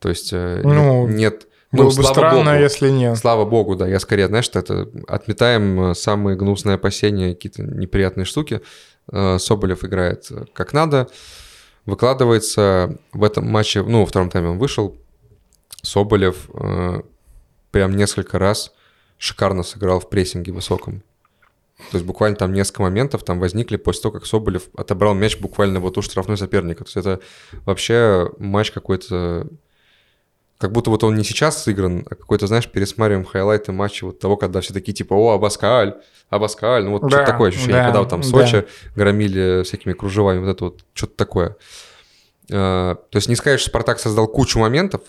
[0.00, 1.46] То есть э, Ну, нет...
[1.72, 2.62] Было бы слава странно, богу.
[2.62, 3.16] если нет.
[3.16, 3.86] Слава богу, да.
[3.86, 8.60] Я скорее, знаешь, что это отметаем э, самые гнусные опасения, какие-то неприятные штуки.
[9.12, 11.06] Э, Соболев играет как надо,
[11.86, 14.96] выкладывается в этом матче, ну, во втором тайме он вышел.
[15.82, 17.02] Соболев э,
[17.70, 18.72] прям несколько раз
[19.18, 21.02] шикарно сыграл в прессинге высоком.
[21.90, 25.80] То есть буквально там несколько моментов там возникли после того, как Соболев отобрал мяч буквально
[25.80, 26.84] вот у штрафной соперника.
[26.84, 27.20] То есть это
[27.64, 29.46] вообще матч какой-то...
[30.58, 34.36] Как будто вот он не сейчас сыгран, а какой-то, знаешь, пересматриваем хайлайты матча вот того,
[34.36, 35.96] когда все такие типа, о, Абаскаль,
[36.28, 36.84] Абаскаль.
[36.84, 38.26] Ну вот Да, что-то такое ощущение, да, когда вот там да.
[38.26, 41.56] Сочи громили всякими кружевами, вот это вот что-то такое.
[42.52, 45.00] А, То есть не сказать, что Спартак создал кучу моментов,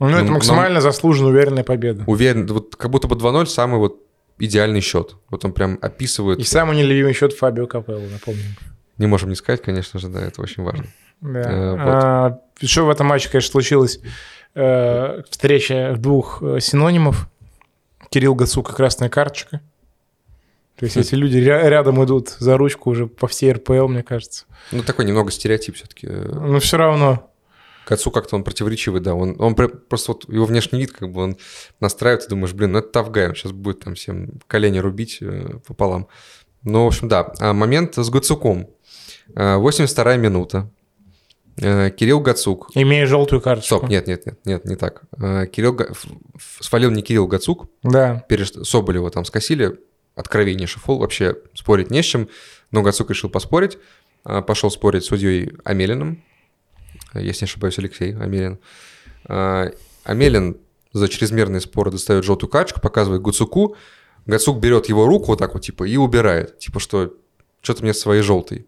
[0.00, 2.04] Ну, это Ну, максимально заслуженно уверенная победа.
[2.06, 4.00] уверен, вот как будто бы 2-0 самый вот
[4.38, 5.14] идеальный счет.
[5.30, 6.40] Вот он прям описывает.
[6.40, 8.42] И самый нелюбимый счет Фабио Капелло, напомню.
[8.98, 10.86] Не можем не сказать, конечно же, да, это очень важно.
[11.20, 11.40] Да.
[11.40, 11.80] Э, вот.
[11.80, 14.00] А, Что в этом матче, конечно, случилось?
[14.54, 17.28] Э, Встреча двух э, синонимов.
[18.10, 19.60] Кирилл Гацук и красная карточка.
[20.76, 24.44] То есть эти люди ря- рядом идут за ручку уже по всей РПЛ, мне кажется.
[24.72, 26.08] Ну, такой немного стереотип все-таки.
[26.08, 27.30] Но все равно.
[27.84, 29.14] К отцу как-то он противоречивый, да.
[29.14, 31.36] Он, он пр- просто вот его внешний вид, как бы он
[31.80, 35.58] настраивает, ты думаешь, блин, ну это тавгай, он сейчас будет там всем колени рубить э,
[35.66, 36.08] пополам.
[36.62, 37.32] Ну, в общем, да.
[37.40, 38.68] А момент с Гацуком.
[39.34, 40.70] Э, 82 минута.
[41.60, 42.70] Э, Кирилл Гацук.
[42.74, 43.76] Имея желтую карточку.
[43.76, 45.02] Стоп, нет, нет, нет, нет, не так.
[45.20, 45.78] Э, Кирилл
[46.60, 48.24] свалил не Кирилл Гацук, Да.
[48.30, 49.78] переш- Соболева там скосили,
[50.14, 52.28] откровеннейший фол, вообще спорить не с чем,
[52.70, 53.78] но Гацук решил поспорить,
[54.46, 56.22] пошел спорить с судьей Амелиным,
[57.20, 58.58] если не ошибаюсь, Алексей Амелин.
[59.26, 59.70] А,
[60.04, 60.58] Амелин
[60.92, 63.76] за чрезмерные споры достает желтую карточку, показывает Гацуку,
[64.26, 67.14] Гацук берет его руку вот так вот, типа, и убирает, типа, что
[67.60, 68.66] что-то мне своей желтой.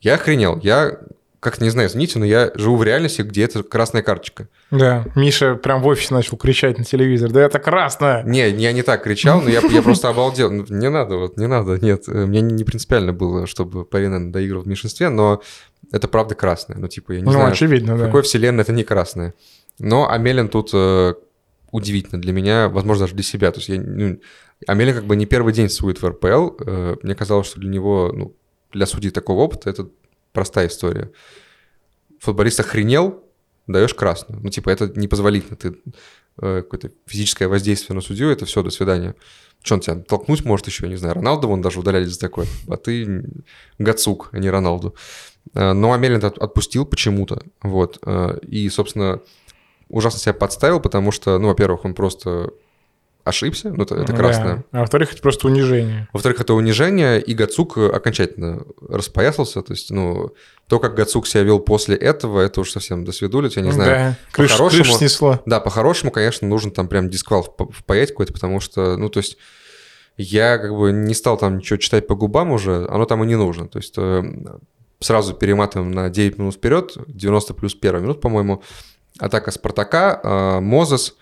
[0.00, 1.00] Я охренел, я,
[1.46, 4.48] как не знаю, извините, но я живу в реальности, где это красная карточка.
[4.72, 5.04] Да.
[5.14, 7.30] Миша прям в офисе начал кричать на телевизор.
[7.30, 8.24] Да это красное!
[8.24, 10.50] Не, я не так кричал, но я, я просто обалдел.
[10.50, 12.08] Ну, Не надо, вот, не надо, нет.
[12.08, 15.40] Мне не, принципиально было, чтобы Паринен доигрывал в меньшинстве, но
[15.92, 16.78] это правда красное.
[16.78, 18.06] Ну, типа, я не ну, знаю, очевидно, в да.
[18.06, 19.32] какой вселенной это не красное.
[19.78, 21.14] Но Амелин тут э,
[21.70, 23.52] удивительно для меня, возможно, даже для себя.
[23.52, 24.18] То есть я, ну,
[24.66, 26.56] Амелин как бы не первый день сует в РПЛ.
[26.66, 28.34] э, мне казалось, что для него, ну,
[28.72, 29.88] для судей такого опыта это
[30.36, 31.10] простая история.
[32.20, 33.24] Футболист охренел,
[33.66, 34.40] даешь красную.
[34.42, 35.56] Ну, типа, это непозволительно.
[35.56, 35.68] Ты
[36.42, 39.14] э, какое-то физическое воздействие на судью, это все, до свидания.
[39.62, 41.14] Что он тебя толкнуть может еще, не знаю.
[41.14, 42.46] Роналду вон даже удаляли за такое.
[42.68, 43.24] А ты
[43.78, 44.94] Гацук, а не Роналду.
[45.54, 47.42] Э, Но Амелин от- отпустил почему-то.
[47.62, 47.98] Вот.
[48.06, 49.20] Э, И, собственно,
[49.88, 52.50] ужасно себя подставил, потому что, ну, во-первых, он просто
[53.26, 54.16] ошибся, ну, это, это Да.
[54.18, 54.64] красное.
[54.72, 56.08] А во-вторых, это просто унижение.
[56.12, 59.62] Во-вторых, это унижение, и Гацук окончательно распоясался.
[59.62, 60.30] То есть, ну,
[60.68, 63.90] то, как Гацук себя вел после этого, это уж совсем до свидулить, я не знаю.
[63.90, 65.40] Да, крышу, по-хорошему- крышу снесло.
[65.46, 69.36] Да, по-хорошему, конечно, нужен там прям дисквал вп- впаять какой-то, потому что, ну, то есть,
[70.16, 73.36] я как бы не стал там ничего читать по губам уже, оно там и не
[73.36, 73.68] нужно.
[73.68, 74.22] То есть, э,
[75.00, 78.62] сразу перематываем на 9 минут вперед, 90 плюс первая минут, по-моему.
[79.18, 81.16] Атака Спартака, э, Мозес,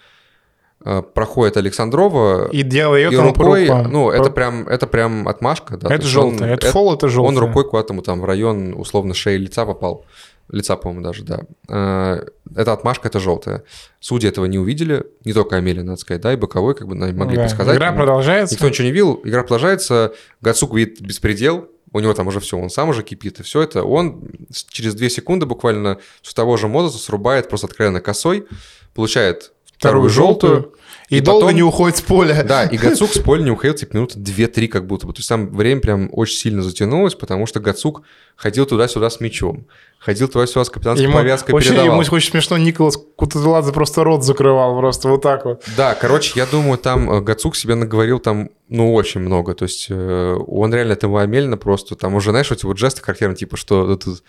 [1.14, 3.90] проходит Александрова, И делает и по рукой, рукам.
[3.90, 5.88] ну, По- это прям, это прям отмашка, да.
[5.88, 6.52] то Это есть он- желтое.
[6.54, 7.36] Это это- фол, это желтое.
[7.38, 10.04] он рукой куда-то там в район, условно, шеи лица попал.
[10.50, 11.40] Лица, по-моему, даже, да.
[11.68, 13.64] Э, Это отмашка, это желтая.
[13.98, 17.36] Судьи этого не увидели, не только Амелия, надо сказать, да, и боковой, как бы могли
[17.36, 17.42] Да.
[17.44, 17.76] подсказать.
[17.76, 18.54] Игра продолжается.
[18.54, 22.68] Никто ничего не видел, игра продолжается, Гацук видит беспредел, у него там уже все, он
[22.68, 23.82] сам уже кипит, и все это.
[23.84, 24.22] Он
[24.68, 28.46] через две секунды буквально с того же Мозеса срубает просто откровенно косой,
[28.94, 29.52] получает
[29.88, 30.72] вторую желтую,
[31.08, 32.42] И, и долго потом- не уходит с поля.
[32.42, 35.12] да, и Гацук с поля не уходил, типа, минуты 2-3 как будто бы.
[35.12, 38.02] То есть там время прям очень сильно затянулось, потому что Гацук
[38.36, 39.66] ходил туда-сюда с мячом.
[39.98, 41.92] Ходил туда-сюда с капитанской Ему, повязкой, вообще, передавал.
[42.02, 45.64] ему очень смешно, Николас Кутузеладзе просто рот закрывал, просто вот так вот.
[45.78, 49.54] Да, короче, я думаю, там э, Гацук себе наговорил там, ну, очень много.
[49.54, 53.36] То есть э, он реально этого Амельна просто, там уже, знаешь, эти вот жесты характерные,
[53.36, 54.22] типа, что вот тут-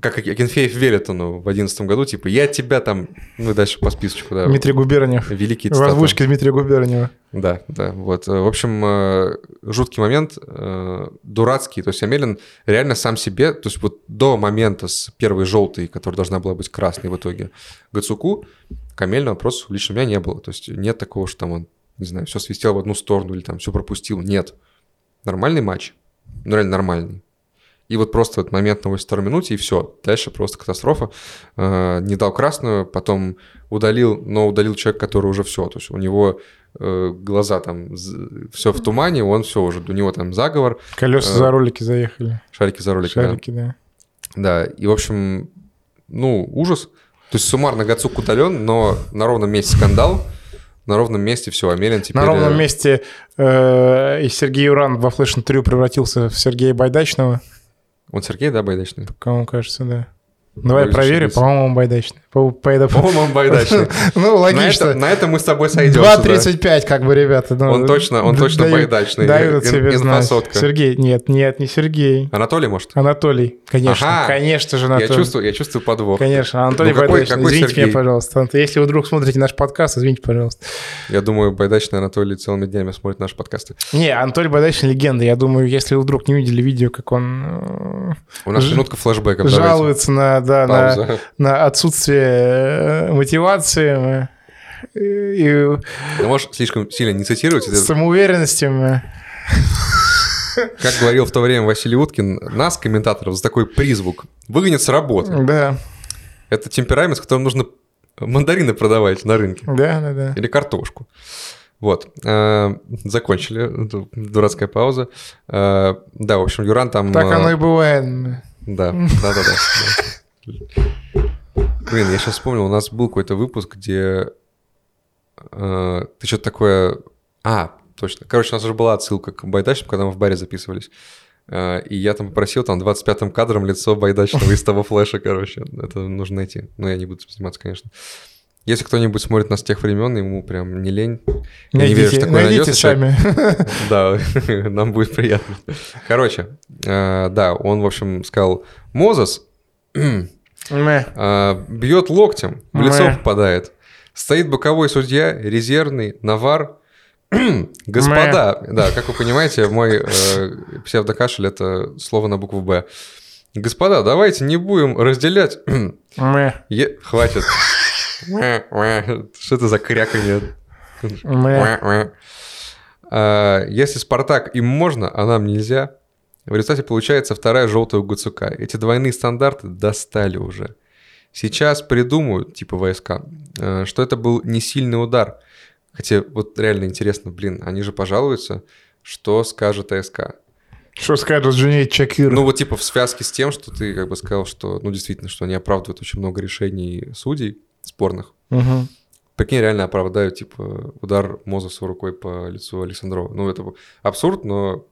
[0.00, 4.46] как Акинфеев Велитону в одиннадцатом году, типа, я тебя там, ну, дальше по списочку, да.
[4.46, 5.30] Дмитрий Губерниев.
[5.30, 7.10] Великий В озвучке Дмитрия Губерниева.
[7.32, 8.26] Да, да, вот.
[8.26, 11.82] В общем, э, жуткий момент, э, дурацкий.
[11.82, 16.16] То есть Амелин реально сам себе, то есть вот до момента с первой желтой, которая
[16.16, 17.50] должна была быть красной в итоге,
[17.92, 18.46] Гацуку,
[18.94, 20.40] камельного вопроса лично у меня не было.
[20.40, 21.66] То есть нет такого, что там он,
[21.98, 24.20] не знаю, все свистел в одну сторону или там все пропустил.
[24.20, 24.54] Нет.
[25.24, 25.94] Нормальный матч.
[26.44, 27.22] Ну, реально нормальный.
[27.88, 29.94] И вот просто вот момент на 82 минуте, и все.
[30.04, 31.10] Дальше просто катастрофа.
[31.56, 33.36] Э, Не дал красную, потом
[33.70, 35.66] удалил, но удалил человек, который уже все.
[35.68, 36.38] То есть у него
[36.78, 37.94] э, глаза там,
[38.52, 42.40] все в тумане, он все уже, у него там заговор, Колеса Э, за ролики заехали.
[42.50, 43.12] шарики за ролик.
[43.14, 43.22] да.
[43.22, 43.74] Шарики, да.
[44.36, 45.48] Да, и, в общем,
[46.08, 46.84] ну, ужас.
[47.30, 50.22] То есть суммарно Гацук удален, но на ровном месте скандал,
[50.86, 52.20] на ровном месте все, Амелин теперь...
[52.20, 53.02] На ровном месте
[53.38, 57.40] э, и Сергей Уран во флеш интервью превратился в Сергея Байдачного.
[58.10, 59.06] Он Сергей, да, Байдачный?
[59.18, 60.08] Кому кажется, да.
[60.64, 62.20] Давай проверим, по-моему, он байдачный.
[62.30, 63.86] По-моему, он Байдачный.
[64.14, 64.94] Ну, логично.
[64.94, 66.00] На этом мы с тобой сойдемся.
[66.22, 66.22] да.
[66.22, 67.54] 2.35, как бы, ребята.
[67.54, 69.26] ну, Он точно- он точно байдачный.
[69.26, 70.56] Дают себе инфосотка.
[70.58, 72.28] Сергей, нет, нет, не Сергей.
[72.32, 72.90] Анатолий, может?
[72.94, 74.26] Анатолий, конечно, Ага.
[74.28, 75.14] конечно же, Я Анатолий.
[75.16, 76.18] чувствую, я чувствую подвох.
[76.18, 77.44] Конечно, Анатолий Ну, какой- Байдачный.
[77.44, 78.48] Извините меня, пожалуйста.
[78.52, 80.64] Если вы вдруг смотрите наш подкаст, извините, пожалуйста.
[81.08, 83.74] Я думаю, Байдачный Анатолий целыми днями смотрит наши подкасты.
[83.92, 85.24] Не, Анатолий Байдачный легенда.
[85.24, 88.98] Я думаю, если вы вдруг не видели видео, как он У нас минутка э,
[89.48, 89.68] давайте.
[89.68, 92.22] жалуется на, да, на, на отсутствие
[93.08, 94.28] э, мотивации
[94.94, 95.76] и
[96.20, 97.64] Ну, можешь слишком сильно не цитировать.
[97.64, 98.64] самоуверенности.
[98.64, 99.00] э.
[100.82, 105.32] Как говорил в то время Василий Уткин, нас, комментаторов, за такой призвук выгонят с работы.
[105.44, 105.76] Да,
[106.50, 107.64] Это темперамент, с которым нужно
[108.18, 109.64] мандарины продавать на рынке.
[109.66, 110.32] да, да, да.
[110.36, 111.06] Или картошку.
[111.80, 112.08] Вот.
[112.24, 113.70] Э, Закончили.
[114.12, 115.08] Дурацкая пауза.
[115.46, 115.94] Да,
[116.38, 117.12] в общем, Юран там...
[117.12, 118.04] Так оно и бывает.
[118.62, 120.04] Да, да, да, да.
[121.90, 124.28] Блин, я сейчас вспомнил, у нас был какой-то выпуск, где
[125.50, 126.98] э, ты что-то такое...
[127.44, 128.26] А, точно.
[128.26, 130.90] Короче, у нас уже была отсылка к Байдачному, когда мы в баре записывались.
[131.48, 135.64] Э, и я там попросил там 25-м кадром лицо Байдачного из того флеша, короче.
[135.82, 136.68] Это нужно найти.
[136.76, 137.90] Но я не буду сниматься, конечно.
[138.66, 141.20] Если кто-нибудь смотрит нас с тех времен, ему прям не лень.
[141.72, 143.46] Я не верю, что Найдите, такое найдите найдется.
[143.54, 143.68] сами.
[143.88, 145.56] Да, нам будет приятно.
[146.06, 149.46] Короче, э, да, он, в общем, сказал, Мозес
[151.68, 153.72] бьет локтем, в лицо попадает.
[154.14, 156.76] Стоит боковой судья, резервный, навар.
[157.86, 160.50] Господа, да, как вы понимаете, мой э,
[160.84, 162.84] псевдокашель– это слово на букву «Б».
[163.54, 165.58] Господа, давайте не будем разделять...
[166.68, 167.44] Е- Хватит.
[169.38, 170.40] Что это за кряканье?
[173.10, 175.92] А, Если Спартак им можно, а нам нельзя,
[176.48, 178.46] в результате получается вторая желтая у Гуцука.
[178.46, 180.76] Эти двойные стандарты достали уже.
[181.32, 183.22] Сейчас придумают, типа ВСК,
[183.58, 185.38] э, что это был не сильный удар.
[185.92, 188.64] Хотя вот реально интересно, блин, они же пожалуются,
[189.02, 190.36] что скажет СК.
[190.92, 192.32] Что скажет Джуней Чакир?
[192.32, 195.28] Ну вот типа в связке с тем, что ты как бы сказал, что, ну действительно,
[195.28, 198.32] что они оправдывают очень много решений судей спорных.
[198.50, 198.88] Мгм.
[199.36, 203.32] Прикинь, реально оправдают, типа, удар Мозесу рукой по лицу Александрова.
[203.32, 203.64] Ну, это
[204.02, 204.88] абсурд, но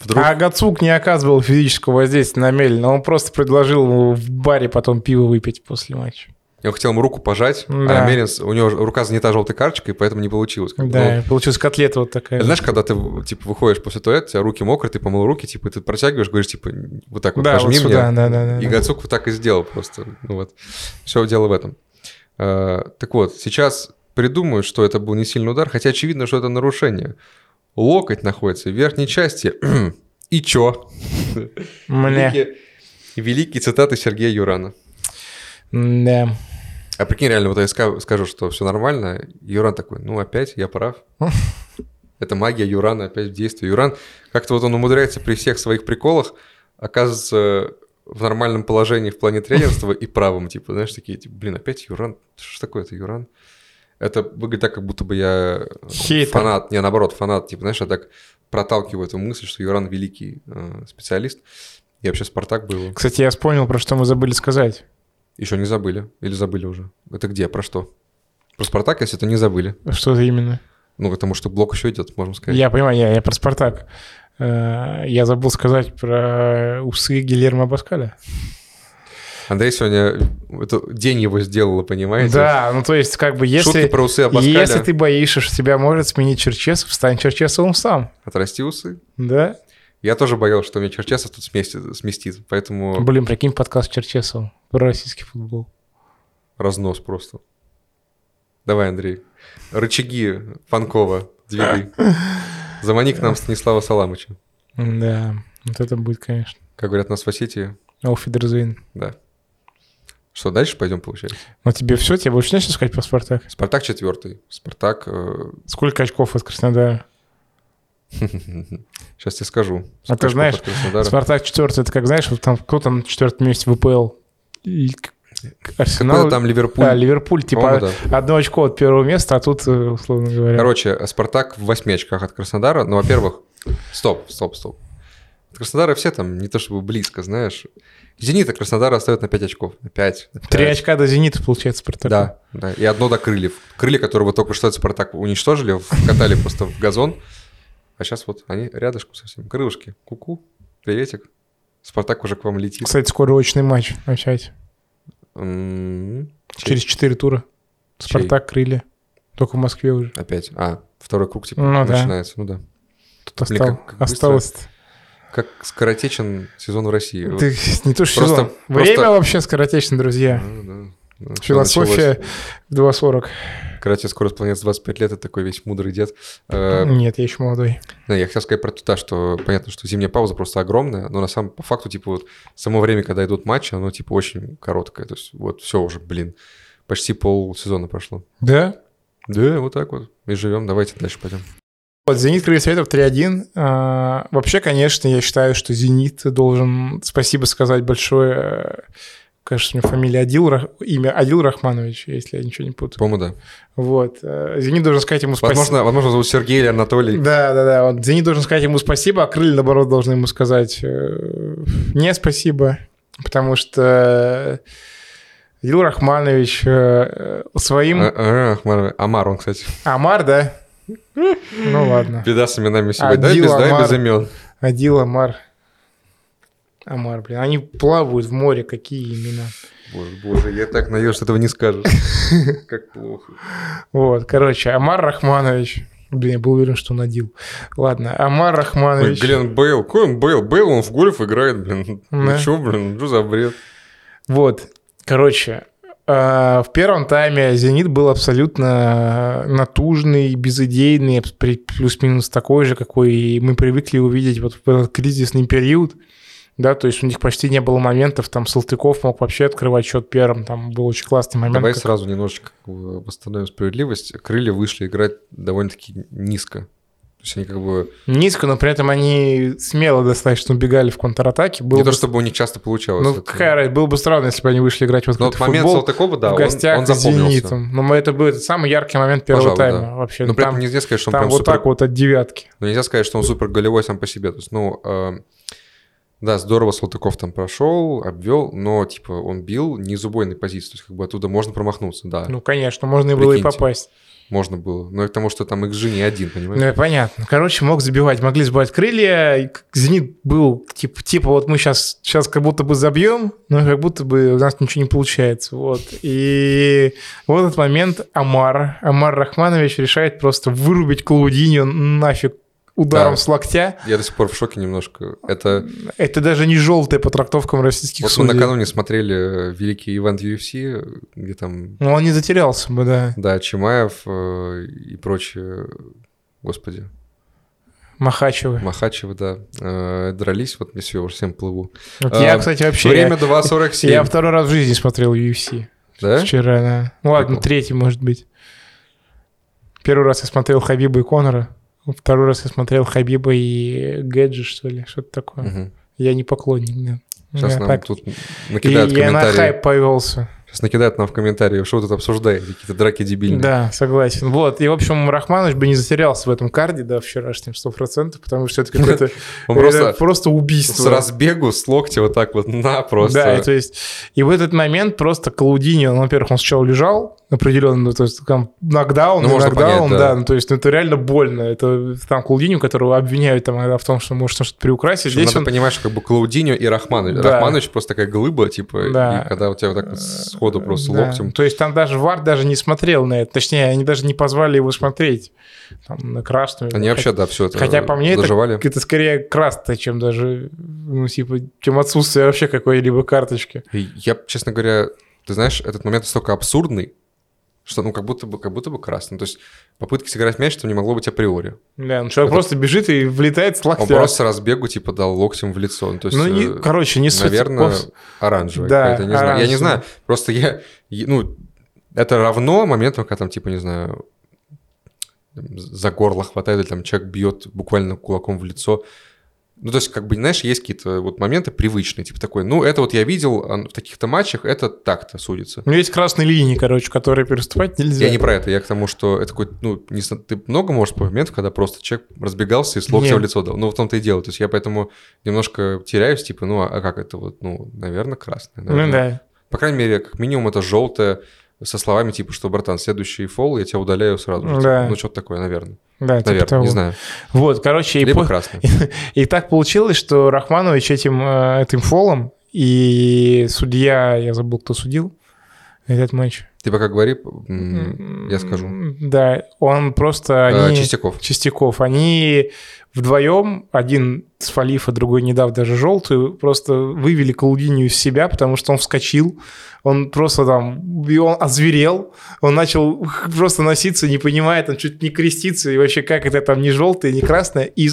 [0.00, 0.24] вдруг...
[0.24, 4.68] А Гацук не оказывал физического воздействия на Мель, но он просто предложил ему в баре
[4.68, 6.30] потом пиво выпить после матча.
[6.64, 8.02] Он хотел ему руку пожать, Да.
[8.04, 10.72] а Меринс, у него рука занята желтой карточкой, поэтому не получилось.
[10.72, 12.42] Как Да, ну, получилась котлета вот такая.
[12.42, 15.70] знаешь, когда ты, типа, выходишь после туалета, у тебя руки мокрые, ты помыл руки, типа,
[15.70, 16.70] ты протягиваешь, говоришь, типа,
[17.08, 18.16] вот так вот, Да, пожми вот сюда, мне.
[18.16, 18.70] да, да, да, И да.
[18.70, 20.06] Гацук вот так и сделал просто.
[20.26, 20.54] Ну вот.
[21.04, 21.76] Все дело в этом.
[22.38, 26.48] А, так вот, сейчас придумают, что это был не сильный удар, хотя очевидно, что это
[26.48, 27.14] нарушение.
[27.76, 29.52] Локоть находится в верхней части.
[30.30, 30.90] И чё?
[31.88, 32.30] Мне.
[32.30, 32.56] Великие,
[33.16, 34.72] великие цитаты Сергея Юрана.
[35.70, 36.34] Да.
[36.98, 40.66] А прикинь, реально, вот я ска- скажу, что все нормально, Юран такой, ну опять, я
[40.66, 40.96] прав.
[42.18, 43.66] Это магия Юрана опять в действии.
[43.66, 43.94] Юран,
[44.32, 46.34] как-то вот он умудряется при всех своих приколах
[46.78, 51.86] оказывается в нормальном положении в плане тренерства и правым, типа, знаешь, такие, типа, блин, опять
[51.88, 53.26] Юран, что ж такое, это Юран?
[53.98, 56.32] Это выглядит так, как будто бы я Хейтер.
[56.32, 58.08] фанат, не, наоборот, фанат, типа, знаешь, я так
[58.50, 61.40] проталкиваю эту мысль, что Юран великий э, специалист.
[62.02, 62.92] И вообще Спартак был.
[62.92, 64.84] Кстати, я вспомнил, про что мы забыли сказать.
[65.38, 66.10] Еще не забыли.
[66.20, 66.90] Или забыли уже.
[67.10, 67.48] Это где?
[67.48, 67.94] Про что?
[68.56, 69.74] Про Спартак, если это не забыли.
[69.90, 70.60] Что это именно?
[70.98, 72.58] Ну, потому что блок еще идет, можно сказать.
[72.58, 73.86] Я понимаю, я, я про Спартак.
[74.38, 78.16] Э, Я забыл сказать про усы Гильермо Баскаля.
[79.48, 80.18] Андрей сегодня...
[80.60, 82.34] Это день его сделала, понимаете?
[82.34, 83.70] Да, ну то есть как бы если...
[83.70, 84.60] Шутки про усы Абаскаля.
[84.60, 88.10] Если ты боишься, что тебя может сменить Черчесов, стань Черчесовым сам.
[88.24, 89.00] Отрасти усы.
[89.16, 89.56] Да?
[90.02, 92.46] Я тоже боялся, что меня Черчесов тут сместит, сместит.
[92.48, 95.68] Поэтому Блин, прикинь подкаст Черчесова про российский футбол.
[96.58, 97.38] разнос просто.
[98.64, 99.22] Давай, Андрей.
[99.70, 101.90] Рычаги Фанкова двигай.
[102.82, 104.34] Замани к нам Станислава Саламыча.
[104.76, 106.58] Да, вот это будет, конечно.
[106.74, 107.76] Как говорят нас в Осетии.
[108.94, 109.14] Да.
[110.36, 111.38] Что, дальше пойдем, получается?
[111.64, 113.42] Ну тебе все, тебе больше нечего сказать про Спартак?
[113.48, 114.42] Спартак четвертый.
[114.50, 115.04] Спартак...
[115.06, 117.06] э, Сколько очков от Краснодара?
[118.10, 119.86] Сейчас тебе скажу.
[120.06, 120.56] А ты знаешь?
[121.06, 124.08] Спартак четвертый, это как знаешь, вот там кто там на четвертом месте ВПЛ?
[124.62, 124.90] И
[125.78, 126.16] Арсенал.
[126.16, 126.84] Какой там Ливерпуль?
[126.84, 128.18] А, Ливерпуль, типа да.
[128.18, 130.58] одно очко от первого места, а тут, э, условно говоря.
[130.58, 132.84] Короче, Спартак в восьми очках от Краснодара.
[132.84, 133.40] Ну, во-первых,
[133.90, 134.78] стоп, стоп, стоп.
[135.56, 137.64] От Краснодара все там не то чтобы близко, знаешь.
[138.18, 139.72] Зенит от Краснодара остается на 5 очков.
[139.80, 140.30] На 5.
[140.50, 142.10] Три очка до Зенита, получается, Спартак.
[142.10, 142.72] Да, да.
[142.74, 143.54] И одно до крыльев.
[143.78, 147.16] Крылья, которые вот только что Спартак уничтожили, вкатали просто в газон.
[147.96, 149.48] А сейчас вот они рядышком совсем.
[149.48, 149.94] Крылышки.
[150.04, 150.42] Ку-ку.
[150.84, 151.22] Приветик.
[151.80, 152.84] Спартак уже к вам летит.
[152.84, 154.52] Кстати, скоро очный матч начать.
[155.34, 157.44] М, Через четыре тура.
[157.98, 158.82] Спартак, крылья.
[159.36, 160.12] Только в Москве уже.
[160.16, 160.50] Опять.
[160.54, 161.96] А, второй круг типа Ну да.
[161.96, 162.34] начинается.
[162.36, 162.60] Ну да.
[163.24, 164.40] Тут Блин, остал- как- как быстро.
[165.36, 167.26] Как скоротечен сезон в России.
[167.26, 167.40] Вот.
[167.40, 168.52] Ты не то что Просто- сезон.
[168.68, 170.42] Время просто- вообще скоротечно, друзья.
[170.64, 170.72] Да,
[171.18, 172.18] да, Философия
[172.70, 172.96] началось.
[173.00, 173.26] в 2.40.
[173.82, 176.14] Когда тебе скоро исполняется 25 лет, ты такой весь мудрый дед.
[176.48, 177.80] Э, Нет, я еще молодой.
[178.08, 181.28] да, я хотел сказать про туда, что понятно, что зимняя пауза просто огромная, но на
[181.28, 185.04] самом по факту, типа, вот само время, когда идут матчи, оно, типа, очень короткое.
[185.04, 186.34] То есть, вот, все уже, блин,
[186.86, 188.24] почти полсезона прошло.
[188.40, 188.76] Да?
[189.28, 190.10] Да, вот так вот.
[190.26, 190.66] И живем.
[190.66, 191.40] Давайте дальше пойдем.
[192.08, 193.46] Вот, «Зенит» Крылья Советов 3-1.
[193.56, 198.34] А, вообще, конечно, я считаю, что «Зенит» должен спасибо сказать большое.
[198.36, 198.74] э,
[199.42, 200.48] Кажется, у него фамилия Адил,
[200.80, 203.00] имя Адил Рахманович, если я ничего не путаю.
[203.00, 203.34] По-моему, да.
[203.74, 204.18] Вот.
[204.22, 205.58] э, «Зенит» должен сказать ему спасибо.
[205.58, 207.18] Возможно, возможно, зовут Сергей или Анатолий.
[207.18, 207.90] Да, да, да.
[207.90, 211.56] Вот «Зенит» должен сказать ему спасибо, а «Крылья», наоборот, должны ему сказать э,
[211.94, 212.78] не спасибо,
[213.24, 214.60] потому что
[215.60, 216.60] Адил Рахманович
[217.56, 218.00] своим...
[218.02, 219.64] А- а, Ахмар- Амар, он, кстати.
[219.82, 220.52] Амар, да?
[220.86, 222.22] Ну ладно.
[222.24, 223.16] Беда с именами сегодня.
[223.18, 223.82] Да, Адил без, да, Амар.
[223.82, 224.28] без имен.
[224.60, 225.36] Адил, Амар.
[226.84, 227.40] Амар, блин.
[227.40, 229.46] Они плавают в море, какие имена.
[229.92, 231.84] Боже, боже, я так надеюсь, что этого не скажешь.
[232.68, 233.32] Как плохо.
[233.92, 235.84] Вот, короче, Амар Рахманович.
[236.10, 237.32] Блин, я был уверен, что он Адил.
[237.76, 239.20] Ладно, Амар Ой, Рахманович.
[239.20, 239.82] Глен Бейл.
[239.82, 240.42] Какой он Бейл?
[240.42, 242.02] Бейл, он в гольф играет, блин.
[242.10, 242.16] Да.
[242.16, 243.54] Ну что, блин, что за бред?
[244.28, 244.68] Вот,
[245.04, 245.64] короче,
[246.06, 254.38] в первом тайме «Зенит» был абсолютно натужный, безыдейный, плюс-минус такой же, какой мы привыкли увидеть
[254.40, 255.94] вот в этот кризисный период.
[256.58, 260.08] Да, то есть у них почти не было моментов, там Салтыков мог вообще открывать счет
[260.08, 261.54] первым, там был очень классный момент.
[261.56, 264.12] Давай как- сразу немножечко бы восстановим справедливость.
[264.22, 266.66] Крылья вышли играть довольно-таки низко.
[267.26, 267.90] То есть они как бы...
[268.06, 271.64] Низко, но при этом они смело достаточно убегали в контратаке.
[271.64, 271.90] Было не бы...
[271.90, 273.04] то, чтобы у них часто получалось.
[273.04, 273.22] Ну, это.
[273.22, 275.62] какая разница, было бы странно, если бы они вышли играть в Но открытый вот момент
[275.64, 277.30] футбол Салтыкова, да, в он, гостях он с запомнился.
[277.30, 277.70] «Зенитом».
[277.72, 279.94] Но это был этот самый яркий момент первого Пожалуй, тайма да.
[279.96, 280.24] вообще.
[280.24, 281.52] Но при там этом нельзя сказать, что он там прям вот супер...
[281.52, 282.46] так вот от девятки.
[282.60, 284.30] Но нельзя сказать, что он супер голевой сам по себе.
[284.30, 285.18] То есть, ну, э,
[286.20, 290.74] Да, здорово Салтыков там прошел, обвел, но, типа, он бил не из убойной позиции, то
[290.76, 292.26] есть, как бы оттуда можно промахнуться, да.
[292.28, 293.90] Ну, конечно, можно и было и попасть.
[294.28, 294.90] Можно было.
[294.90, 296.62] Но потому, что там XG не один, понимаешь?
[296.62, 297.24] Ну, понятно.
[297.28, 299.50] Короче, мог забивать, могли забивать крылья.
[299.72, 304.04] Зенит был типа, типа вот мы сейчас, сейчас как будто бы забьем, но как будто
[304.04, 305.56] бы у нас ничего не получается.
[305.56, 305.82] Вот.
[306.02, 306.94] И
[307.26, 312.34] в этот момент Амар, Амар Рахманович решает просто вырубить Клаудиньо нафиг
[312.76, 313.16] ударом Да.
[313.16, 313.76] с локтя.
[313.86, 315.16] Я до сих пор в шоке немножко.
[315.26, 315.66] Это...
[315.96, 318.34] Это даже не желтая по трактовкам российских Вот мы судей.
[318.34, 319.14] накануне смотрели
[319.50, 323.14] э, великий ивент UFC, где там, Ну, он не затерялся бы, да.
[323.16, 325.66] да, Чимаев э, и прочие,
[326.42, 326.84] господи,
[327.98, 328.58] Махачевы.
[328.58, 331.72] Махачевы, да, э, дрались, вот мне все, всем плыву.
[332.00, 332.90] Вот А, я, кстати, вообще...
[332.90, 335.64] Время я, 2.47, я второй раз в жизни смотрел UFC.
[336.02, 336.18] да?
[336.18, 336.92] Вчера, да.
[337.02, 337.42] Ну ладно, Прикол.
[337.42, 338.26] третий, может быть.
[339.82, 341.48] Первый раз я смотрел Хабиба и Конора.
[341.96, 345.44] Второй раз я смотрел Хабиба и Гэджи, что ли, что-то такое.
[345.44, 345.72] Мгм.
[345.98, 346.98] Я не поклонник, да.
[347.38, 348.12] Сейчас Я нам так- тут И
[348.50, 349.36] накидают я на комментарии.
[349.36, 350.28] хайп повелся.
[350.46, 353.40] Сейчас накидают нам в комментарии, что вы тут обсуждаете, какие-то драки дебильные.
[353.40, 354.30] Да, согласен.
[354.30, 354.60] Вот.
[354.60, 358.62] И, в общем, Рахманович бы не затерялся в этом карде, да, вчерашнем, 100%, потому что
[358.62, 359.10] это какое-то
[359.98, 360.82] просто убийство.
[360.84, 363.18] с разбегу, с локтя вот так вот на просто.
[363.18, 363.74] Да, то есть,
[364.14, 368.24] и в этот момент просто Клаудини, он, во-первых, он сначала лежал определенно, ну, то есть
[368.24, 369.98] там нокдаун, Ну, нокдаун, понять, да.
[370.10, 370.14] да.
[370.14, 371.42] ну, то есть ну, это реально больно.
[371.42, 375.12] Это там Клаудиню, которого обвиняют там иногда в том, что может что-то приукрасить.
[375.12, 375.44] Здесь надо он...
[375.46, 377.20] понимать, что как бы Клаудиньо и Рахманович.
[377.22, 377.32] Да.
[377.32, 379.22] Рахманович просто такая глыба, типа, Да.
[379.22, 381.06] и когда у тебя вот так вот сходу просто Да.
[381.06, 381.32] локтем.
[381.32, 383.32] То есть там даже Вар даже не смотрел на это.
[383.32, 385.32] Точнее, они даже не позвали его смотреть
[385.86, 386.72] там, на красную.
[386.74, 388.56] Они вообще, да, все это Хотя по мне это, доживали.
[388.64, 393.64] это скорее красное, чем даже, ну, типа, чем отсутствие вообще какой-либо карточки.
[393.72, 394.86] Я, честно говоря,
[395.26, 396.94] ты знаешь, этот момент настолько абсурдный,
[397.68, 399.18] что ну как будто бы, как будто бы красный.
[399.18, 399.38] То есть
[399.78, 401.56] попытки сыграть мяч, что не могло быть априори.
[401.76, 403.86] Да, ну человек Это- просто бежит и влетает с Он локтя.
[403.96, 405.92] просто с разбегу, типа, дал локтем в лицо.
[405.92, 407.24] Ну, то есть, ну, не, э, короче, не суть.
[407.24, 409.40] наверное, Пос- оранжевая Да, не знаю.
[409.40, 410.60] Я не знаю, просто я,
[410.90, 411.36] я- ну,
[411.96, 414.06] это равно моменту, когда там, типа, не знаю,
[415.34, 418.84] за горло хватает, или там человек бьет буквально кулаком в лицо.
[419.58, 422.82] Ну, то есть, как бы, знаешь, есть какие-то вот моменты привычные, типа такой, ну, это
[422.82, 425.62] вот я видел а, в таких-то матчах, это так-то судится.
[425.64, 428.04] У него есть красные линии, короче, которые переступать нельзя.
[428.04, 430.94] Я не про это, я к тому, что это какой ну, не, ты много можешь
[430.94, 433.18] по моментов, когда просто человек разбегался и с локтя Нет.
[433.18, 433.56] в лицо дал.
[433.56, 434.20] Ну, в том-то и дело.
[434.20, 434.90] То есть я поэтому
[435.24, 438.62] немножко теряюсь, типа, ну, а, а как это вот, ну, наверное, красное.
[438.62, 439.10] Ну наверное.
[439.10, 439.20] да.
[439.48, 441.20] По крайней мере, как минимум это желтое
[441.62, 444.60] со словами типа, что, братан, следующий фол я тебя удаляю сразу же.
[444.60, 444.82] Да.
[444.82, 445.78] Типа, ну, что-то такое, наверное.
[446.00, 446.64] Да, типа наверное, того.
[446.64, 446.94] не знаю.
[447.32, 448.60] Вот, короче, и, Либо по- красный.
[449.14, 455.12] и так получилось, что Рахманович этим, э, этим фолом и судья, я забыл, кто судил
[455.86, 456.44] этот матч.
[456.62, 457.16] Ты пока говори,
[458.30, 458.68] я скажу.
[459.00, 460.34] Да, он просто...
[460.34, 460.76] Э, Они...
[460.76, 461.20] Чистяков.
[461.20, 461.80] Чистяков.
[461.80, 462.50] Они
[462.96, 468.56] вдвоем, один с Фалифа, другой не дав даже желтую, просто вывели Калудинию из себя, потому
[468.56, 469.38] что он вскочил,
[469.82, 475.10] он просто там, и он озверел, он начал просто носиться, не понимая, там чуть не
[475.10, 477.64] креститься, и вообще как это там не желтое, не красное.
[477.64, 477.88] И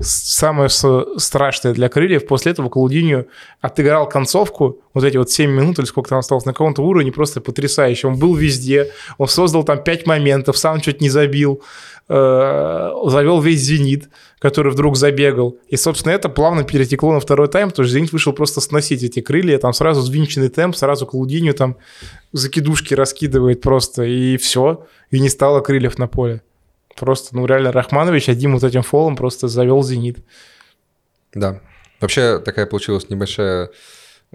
[0.00, 3.26] самое страшное для крыльев, после этого Калудинию
[3.60, 7.40] отыграл концовку, вот эти вот 7 минут или сколько там осталось, на каком-то уровне просто
[7.40, 8.06] потрясающе.
[8.06, 11.62] Он был везде, он создал там 5 моментов, сам чуть не забил,
[12.08, 15.58] э, завел весь «Зенит», который вдруг забегал.
[15.68, 19.20] И, собственно, это плавно перетекло на второй тайм, потому что «Зенит» вышел просто сносить эти
[19.20, 21.76] крылья, там сразу взвинченный темп, сразу Клаудинью там
[22.32, 26.42] закидушки раскидывает просто, и все, и не стало крыльев на поле.
[26.96, 30.18] Просто, ну, реально, Рахманович одним вот этим фолом просто завел «Зенит».
[31.32, 31.60] Да.
[32.00, 33.70] Вообще такая получилась небольшая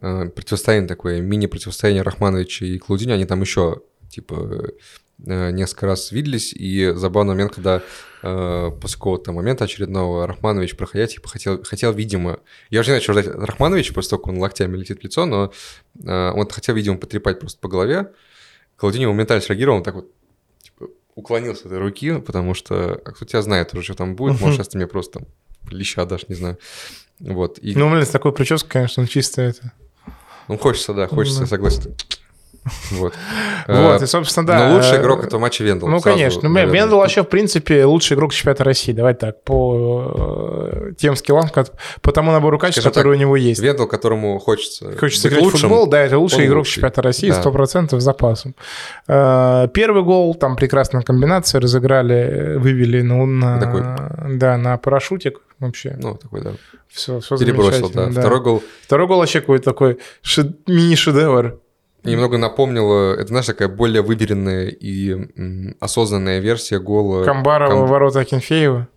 [0.02, 3.12] э, противостояние такое, мини-противостояние Рахмановича и Клаудини.
[3.12, 4.72] Они там еще, типа,
[5.26, 7.82] несколько раз виделись, и забавный момент, когда
[8.24, 12.40] э, после какого-то момента очередного Рахманович, проходя, типа, хотел, хотел, видимо...
[12.70, 15.26] Я уже не знаю, что ждать Рахмановича, после того, как он локтями летит в лицо,
[15.26, 15.52] но
[16.04, 18.12] э, он хотел, видимо, потрепать просто по голове.
[18.78, 20.12] Клаудини моментально среагировал, он так вот,
[20.62, 24.40] типа, уклонился от этой руки, потому что а кто тебя знает уже, что там будет,
[24.40, 25.24] может, сейчас ты мне просто
[25.70, 26.58] леща дашь, не знаю.
[27.20, 27.60] Вот.
[27.60, 29.74] И, Ну, блин, с такой прической, конечно, он чисто это...
[30.48, 31.46] ну, хочется, да, хочется, Да.
[31.48, 31.96] согласен.
[32.92, 33.14] Вот.
[33.68, 34.70] Вот, Э, и, собственно, да.
[34.70, 35.88] Но лучший э, игрок этого матча Вендел.
[35.88, 36.42] Ну, сразу, конечно.
[36.44, 36.80] Ну, наверное.
[36.82, 38.92] Вендел вообще, в принципе, лучший игрок чемпионата России.
[38.94, 41.50] Давай так, по э, тем скиллам,
[42.02, 43.62] по тому набору качеств, Скажем который у него есть.
[43.62, 45.60] Вендел, которому хочется, Хочется играть в лучшим.
[45.70, 46.76] футбол, да, это лучший игрок лучший.
[46.76, 47.42] чемпионата России, Да.
[47.42, 48.56] 100% с запасом.
[49.08, 54.38] Первый гол, там прекрасная комбинация, разыграли, вывели на, на- Такой.
[54.38, 55.96] да, на парашютик вообще.
[56.02, 56.52] Ну, такой, да.
[56.88, 58.10] Все, все Перебросил, да.
[58.10, 61.60] Второй гол Второй гол вообще какой-то такой ше- мини-шедевр.
[62.04, 67.24] Немного напомнило, это, знаешь, такая более выберенная и осознанная версия гола.
[67.26, 68.88] Камбарова, Кам- ворота Акинфеева.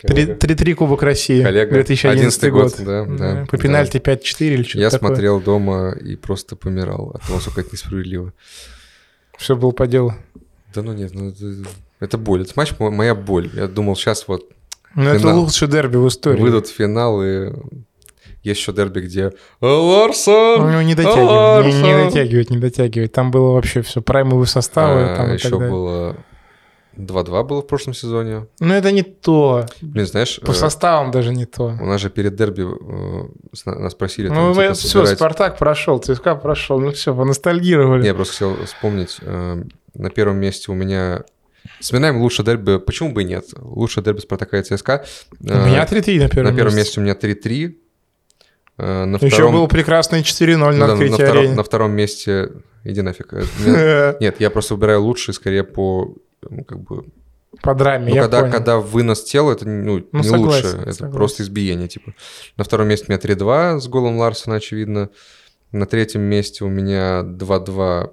[0.00, 0.34] Коллега.
[0.34, 1.42] 3-3 Кубок России.
[1.42, 1.72] Коллега.
[1.72, 2.62] 2011 год.
[2.62, 2.74] год.
[2.86, 3.62] Да, да, По да.
[3.62, 5.08] пенальти 5-4 или что-то Я такое.
[5.08, 8.32] смотрел дома и просто помирал от того, сколько это несправедливо.
[9.38, 10.14] Все было по делу.
[10.74, 11.68] Да ну нет, ну это,
[12.00, 12.42] это боль.
[12.42, 13.50] Это матч мо- моя боль.
[13.54, 14.50] Я думал, сейчас вот
[14.94, 16.40] Ну, это лучший дерби в истории.
[16.40, 17.52] выйдут в финал, и
[18.44, 20.84] есть еще дерби, где Ну, Ларсон!
[20.86, 23.12] не дотягивает, не, не дотягивает, не дотягивает.
[23.12, 25.02] Там было вообще все праймовые составы.
[25.10, 25.70] А, там еще так далее.
[25.70, 26.16] было
[26.96, 28.46] 2-2 было в прошлом сезоне.
[28.60, 29.66] Ну, это не то.
[29.82, 31.76] Блин, знаешь, По э, составам даже не то.
[31.80, 33.28] у нас же перед дерби э,
[33.64, 38.06] нас просили там, Ну, типа, все, собирать- Спартак прошел, ЦСКА прошел, ну все, поностальгировали.
[38.06, 39.16] Я просто хотел вспомнить.
[39.22, 39.62] э,
[39.94, 41.24] На первом месте у меня...
[41.80, 42.78] Вспоминаем лучшее дерби.
[42.78, 43.46] Почему бы и нет?
[43.58, 45.04] Лучшее дерби Спартака и ЦСКА.
[45.40, 47.00] У меня 3-3 на первом На первом месте.
[47.00, 47.74] месте у меня 3-3.
[48.78, 49.52] Э, На Еще втором...
[49.54, 51.54] был прекрасный 4-0 ну на да, на, открытии втором, арены.
[51.54, 52.50] на втором месте...
[52.84, 53.32] Иди нафиг.
[53.32, 56.14] Э, Нет, я просто выбираю лучшие скорее по...
[56.42, 57.04] ну, Как бы,
[57.62, 58.52] По драме, ну, я когда, понял.
[58.52, 60.66] когда вынос тела, это ну, Ну, не согласен, лучше.
[60.82, 61.12] Это согласен.
[61.12, 62.12] просто избиение, типа.
[62.56, 65.08] На втором месте у меня 3-2 с голом Ларсона, очевидно.
[65.72, 68.10] На третьем месте у меня 2-2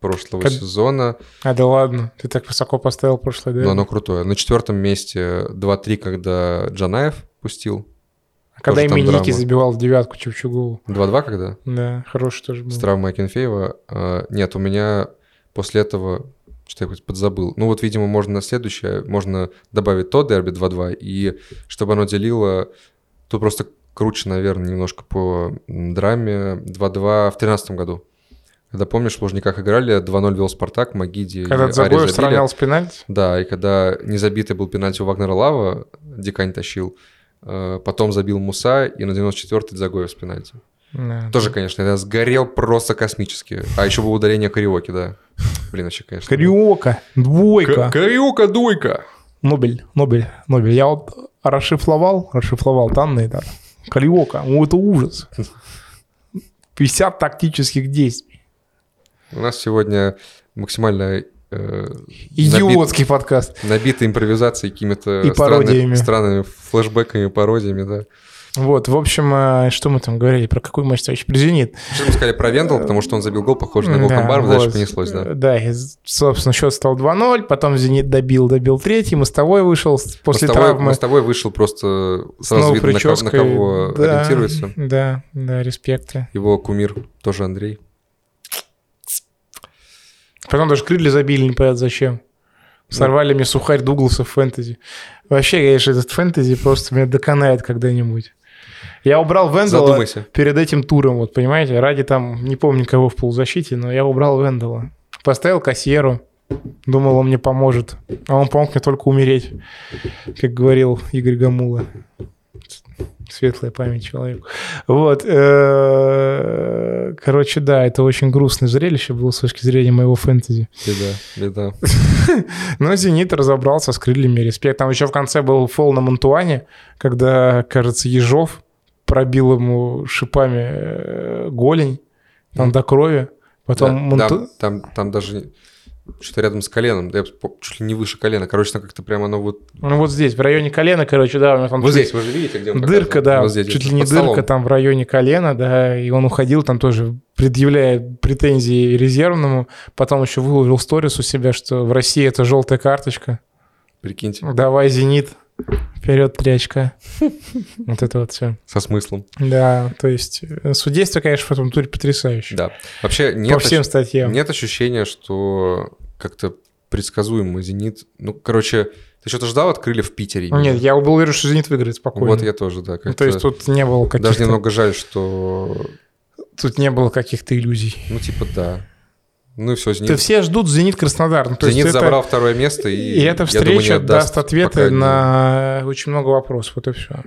[0.00, 1.16] прошлого Как- сезона.
[1.42, 3.72] А, да ладно, ты так высоко поставил прошлое Но дерби.
[3.72, 4.24] оно крутое.
[4.24, 7.88] На четвертом месте 2-3, когда Джанаев пустил.
[8.56, 9.38] А когда тоже там именно Ники драма.
[9.38, 10.80] забивал в девятку Чевчугову.
[10.88, 11.56] 2-2 когда?
[11.64, 12.70] Да, хороший тоже был.
[12.70, 13.76] С травмой Акинфеева.
[13.88, 15.08] А, Нет, у меня
[15.52, 16.26] после этого...
[16.66, 17.54] Что я хоть подзабыл.
[17.56, 21.38] Ну вот, видимо, можно следующее, можно добавить то дерби 2-2, и
[21.68, 22.68] чтобы оно делило...
[23.28, 28.04] Тут просто круче, наверное, немножко по драме 2-2 в 2013 году.
[28.70, 32.06] Когда, помнишь, в Лужниках играли, 2-0 вел Спартак, Магиди Когда забили.
[32.08, 33.04] сравнял с пенальти.
[33.06, 36.96] Да, и когда незабитый был пенальти у Вагнера Лава, Дикань тащил,
[37.46, 40.54] потом забил Муса, и на 94-й Загоев с пенальти.
[40.92, 41.30] Да.
[41.32, 43.62] Тоже, конечно, я сгорел просто космически.
[43.76, 45.16] А еще было удаление Кариоки, да.
[45.70, 46.28] Блин, вообще, конечно.
[46.28, 47.90] Кариока, двойка.
[47.92, 49.04] Кариока, дуйка.
[49.42, 50.72] Нобель, Нобель, Нобель.
[50.72, 53.40] Я вот расшифровал, расшифровал данные, да.
[53.88, 55.28] Кариока, ну это ужас.
[56.76, 58.42] 50 тактических действий.
[59.32, 60.16] У нас сегодня
[60.54, 61.24] максимально
[61.58, 61.86] э,
[62.36, 63.56] Идиотский подкаст.
[63.62, 65.94] набит- набита импровизацией какими-то И пародиями.
[65.94, 68.04] странными, флешбэками, пародиями, да.
[68.56, 71.74] Вот, в общем, э, что мы там говорили, про какой матч товарищ Презенит?
[71.94, 74.48] Что мы сказали про Вендел, потому что он забил гол, похожий на гол Да, Камбарова,
[74.48, 74.72] дальше вот.
[74.72, 75.24] понеслось, да.
[75.34, 80.68] Да, и, собственно, счет стал 2-0, потом «Зенит» добил, добил третий, мостовой вышел после мостовой,
[80.70, 80.86] травмы.
[80.86, 84.72] мостовой вышел просто сразу видно, на, ко- на кого Да, ориентируется.
[84.76, 86.28] Да, да, респекты.
[86.32, 87.78] Его кумир тоже Андрей.
[90.48, 92.20] Потом даже крылья забили, непонятно зачем.
[92.88, 94.78] Сорвали мне сухарь Дугласа в фэнтези.
[95.28, 98.32] Вообще, конечно, этот фэнтези просто меня доконает когда-нибудь.
[99.02, 100.26] Я убрал Вендела Задумайся.
[100.32, 104.42] перед этим туром, вот понимаете, ради там, не помню кого в полузащите, но я убрал
[104.42, 104.90] Вендела.
[105.24, 106.20] Поставил кассиру,
[106.86, 107.96] думал, он мне поможет.
[108.28, 109.52] А он помог мне только умереть,
[110.40, 111.84] как говорил Игорь Гамула.
[113.28, 114.46] Светлая память человеку.
[114.86, 115.24] Вот.
[115.24, 120.68] э, Короче, да, это очень грустное зрелище было с точки зрения моего фэнтези.
[120.86, 121.72] Беда, беда.
[122.78, 124.78] Но «Зенит» разобрался с крыльями, респект.
[124.78, 126.66] Там еще в конце был фол на Монтуане,
[126.98, 128.62] когда, кажется, Ежов
[129.04, 132.00] пробил ему шипами э, голень,
[132.54, 133.28] там до крови.
[133.66, 135.50] Потом Да, Монту- там, там, там даже
[136.20, 137.24] что-то рядом с коленом, да, я
[137.60, 138.46] чуть ли не выше колена.
[138.46, 139.58] Короче, там как-то прямо оно вот...
[139.74, 142.30] Ну вот здесь, в районе колена, короче, да, у него там Вот здесь, вы же
[142.30, 143.24] видите, где он Дырка, показан?
[143.24, 144.26] да, Вот здесь, чуть ли не под столом.
[144.28, 150.22] дырка там в районе колена, да, и он уходил там тоже, предъявляя претензии резервному, потом
[150.22, 153.40] еще выложил сторис у себя, что в России это желтая карточка,
[154.00, 155.30] Прикиньте, давай, «Зенит»,
[155.96, 156.94] вперед, три очка.
[157.78, 158.56] Вот это вот все.
[158.66, 159.24] со смыслом.
[159.38, 162.56] Да, то есть э, судейство, конечно, в этом туре потрясающее.
[162.56, 162.72] Да.
[163.02, 164.32] Вообще По нет, всем ощ- статьям.
[164.32, 166.54] нет ощущения, что как-то
[166.88, 168.06] предсказуемо «Зенит».
[168.18, 168.90] Ну, короче,
[169.22, 170.48] ты что-то ждал от крылья в Питере?
[170.48, 170.60] именно?
[170.62, 172.28] Нет, я был уверен, что «Зенит» выиграет спокойно.
[172.28, 172.98] Вот я тоже, да.
[173.02, 174.28] Ну, то есть тут не было каких-то...
[174.28, 175.86] Даже немного жаль, что...
[176.60, 177.96] Тут не было каких-то иллюзий.
[178.08, 178.86] Ну, типа, да.
[179.56, 180.20] Ну все, То «Зенит».
[180.20, 181.48] все ждут «Зенит» Краснодар.
[181.48, 184.34] Ну, то «Зенит» есть это- забрал второе место, и, И эта встреча думаю, не отдаст,
[184.34, 186.74] даст ответы не- на очень много вопросов.
[186.76, 187.22] Вот и все.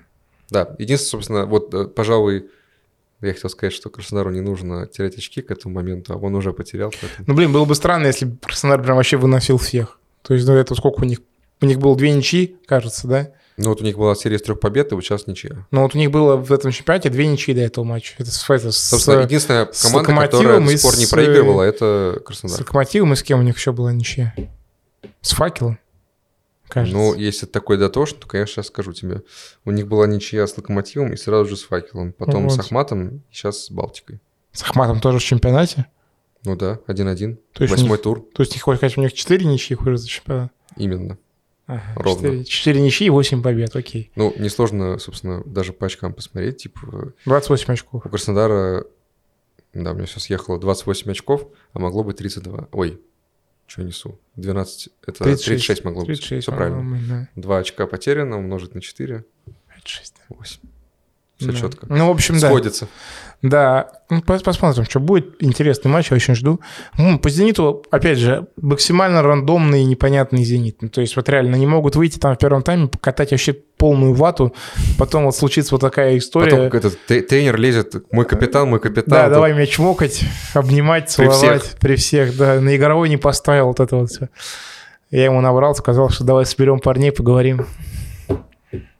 [0.51, 2.47] Да, единственное, собственно, вот, э, пожалуй,
[3.21, 6.53] я хотел сказать, что Краснодару не нужно терять очки к этому моменту, а он уже
[6.53, 6.91] потерял.
[6.91, 9.99] поэтому- Ну, блин, было бы странно, если бы Краснодар прям вообще выносил всех.
[10.21, 11.19] То есть, ну, это сколько у них?
[11.61, 13.31] У них было две ничьи, кажется, да?
[13.61, 15.67] Ну вот у них была серия из трех побед, и вот сейчас ничья.
[15.71, 18.13] Но вот у них было в этом чемпионате две ничьи до этого матча.
[18.17, 21.05] Это с, это, с- Собственно, единственная с команда, Локомотивом которая до и сих пор не
[21.05, 22.59] с, проигрывала, э, это с Краснодар.
[22.61, 24.33] Локомотивом и с кем у них еще была ничья?
[25.21, 25.77] С Факелом,
[26.69, 26.95] кажется.
[26.97, 29.23] Ну, если такой дотош, то, конечно, сейчас скажу тебе.
[29.65, 32.13] У них была ничья с Локомотивом и сразу же с Факелом.
[32.13, 32.53] Потом Вот.
[32.53, 34.19] с Ахматом, и сейчас с Балтикой.
[34.53, 35.85] С Ахматом тоже в чемпионате?
[36.45, 37.37] Ну да, 1-1.
[37.51, 38.25] То есть у Восьмой них- тур.
[38.33, 40.53] То есть, не хочешь сказать, у них четыре ничьи уже за чемпионат?
[40.77, 41.17] Именно.
[41.71, 42.21] Ага, Ровно.
[42.29, 44.11] 4, 4 ничьи и 8 побед, окей.
[44.15, 46.57] Ну, несложно, собственно, даже по очкам посмотреть.
[46.57, 48.05] Типа, 28 очков.
[48.05, 48.85] у Краснодара,
[49.75, 52.69] да, у меня все съехало 28 очков, а могло быть 32.
[52.71, 52.99] Ой,
[53.67, 54.19] что несу?
[54.35, 56.07] 12, это 36, могло быть.
[56.19, 56.99] 36, Все правильно.
[57.07, 57.27] да.
[57.39, 59.23] 2 очка потеряно, умножить на 4,
[59.75, 60.35] 36, да.
[60.35, 60.59] 8.
[61.37, 61.53] Все Да.
[61.57, 61.85] четко.
[61.87, 62.47] Ну, в общем, да.
[62.49, 62.85] Сходится.
[62.85, 65.41] Да, ну, пос- посмотрим, что будет.
[65.41, 66.59] Интересный матч, я очень жду.
[67.21, 70.81] По «Зениту», опять же, максимально рандомный и непонятный «Зенит».
[70.81, 74.13] Ну, то есть вот реально не могут выйти там в первом тайме, покатать вообще полную
[74.13, 74.53] вату.
[74.97, 76.69] Потом вот случится вот такая история.
[76.69, 79.09] Потом этот тренер лезет, мой капитан, мой капитан.
[79.09, 80.21] да, Тут давай меня чмокать,
[80.53, 81.77] обнимать, При целовать.
[81.79, 82.35] При всех.
[82.35, 82.59] да.
[82.59, 84.27] На игровой не поставил вот это вот все.
[85.11, 87.65] Я ему набрал, сказал, что давай соберем парней, поговорим.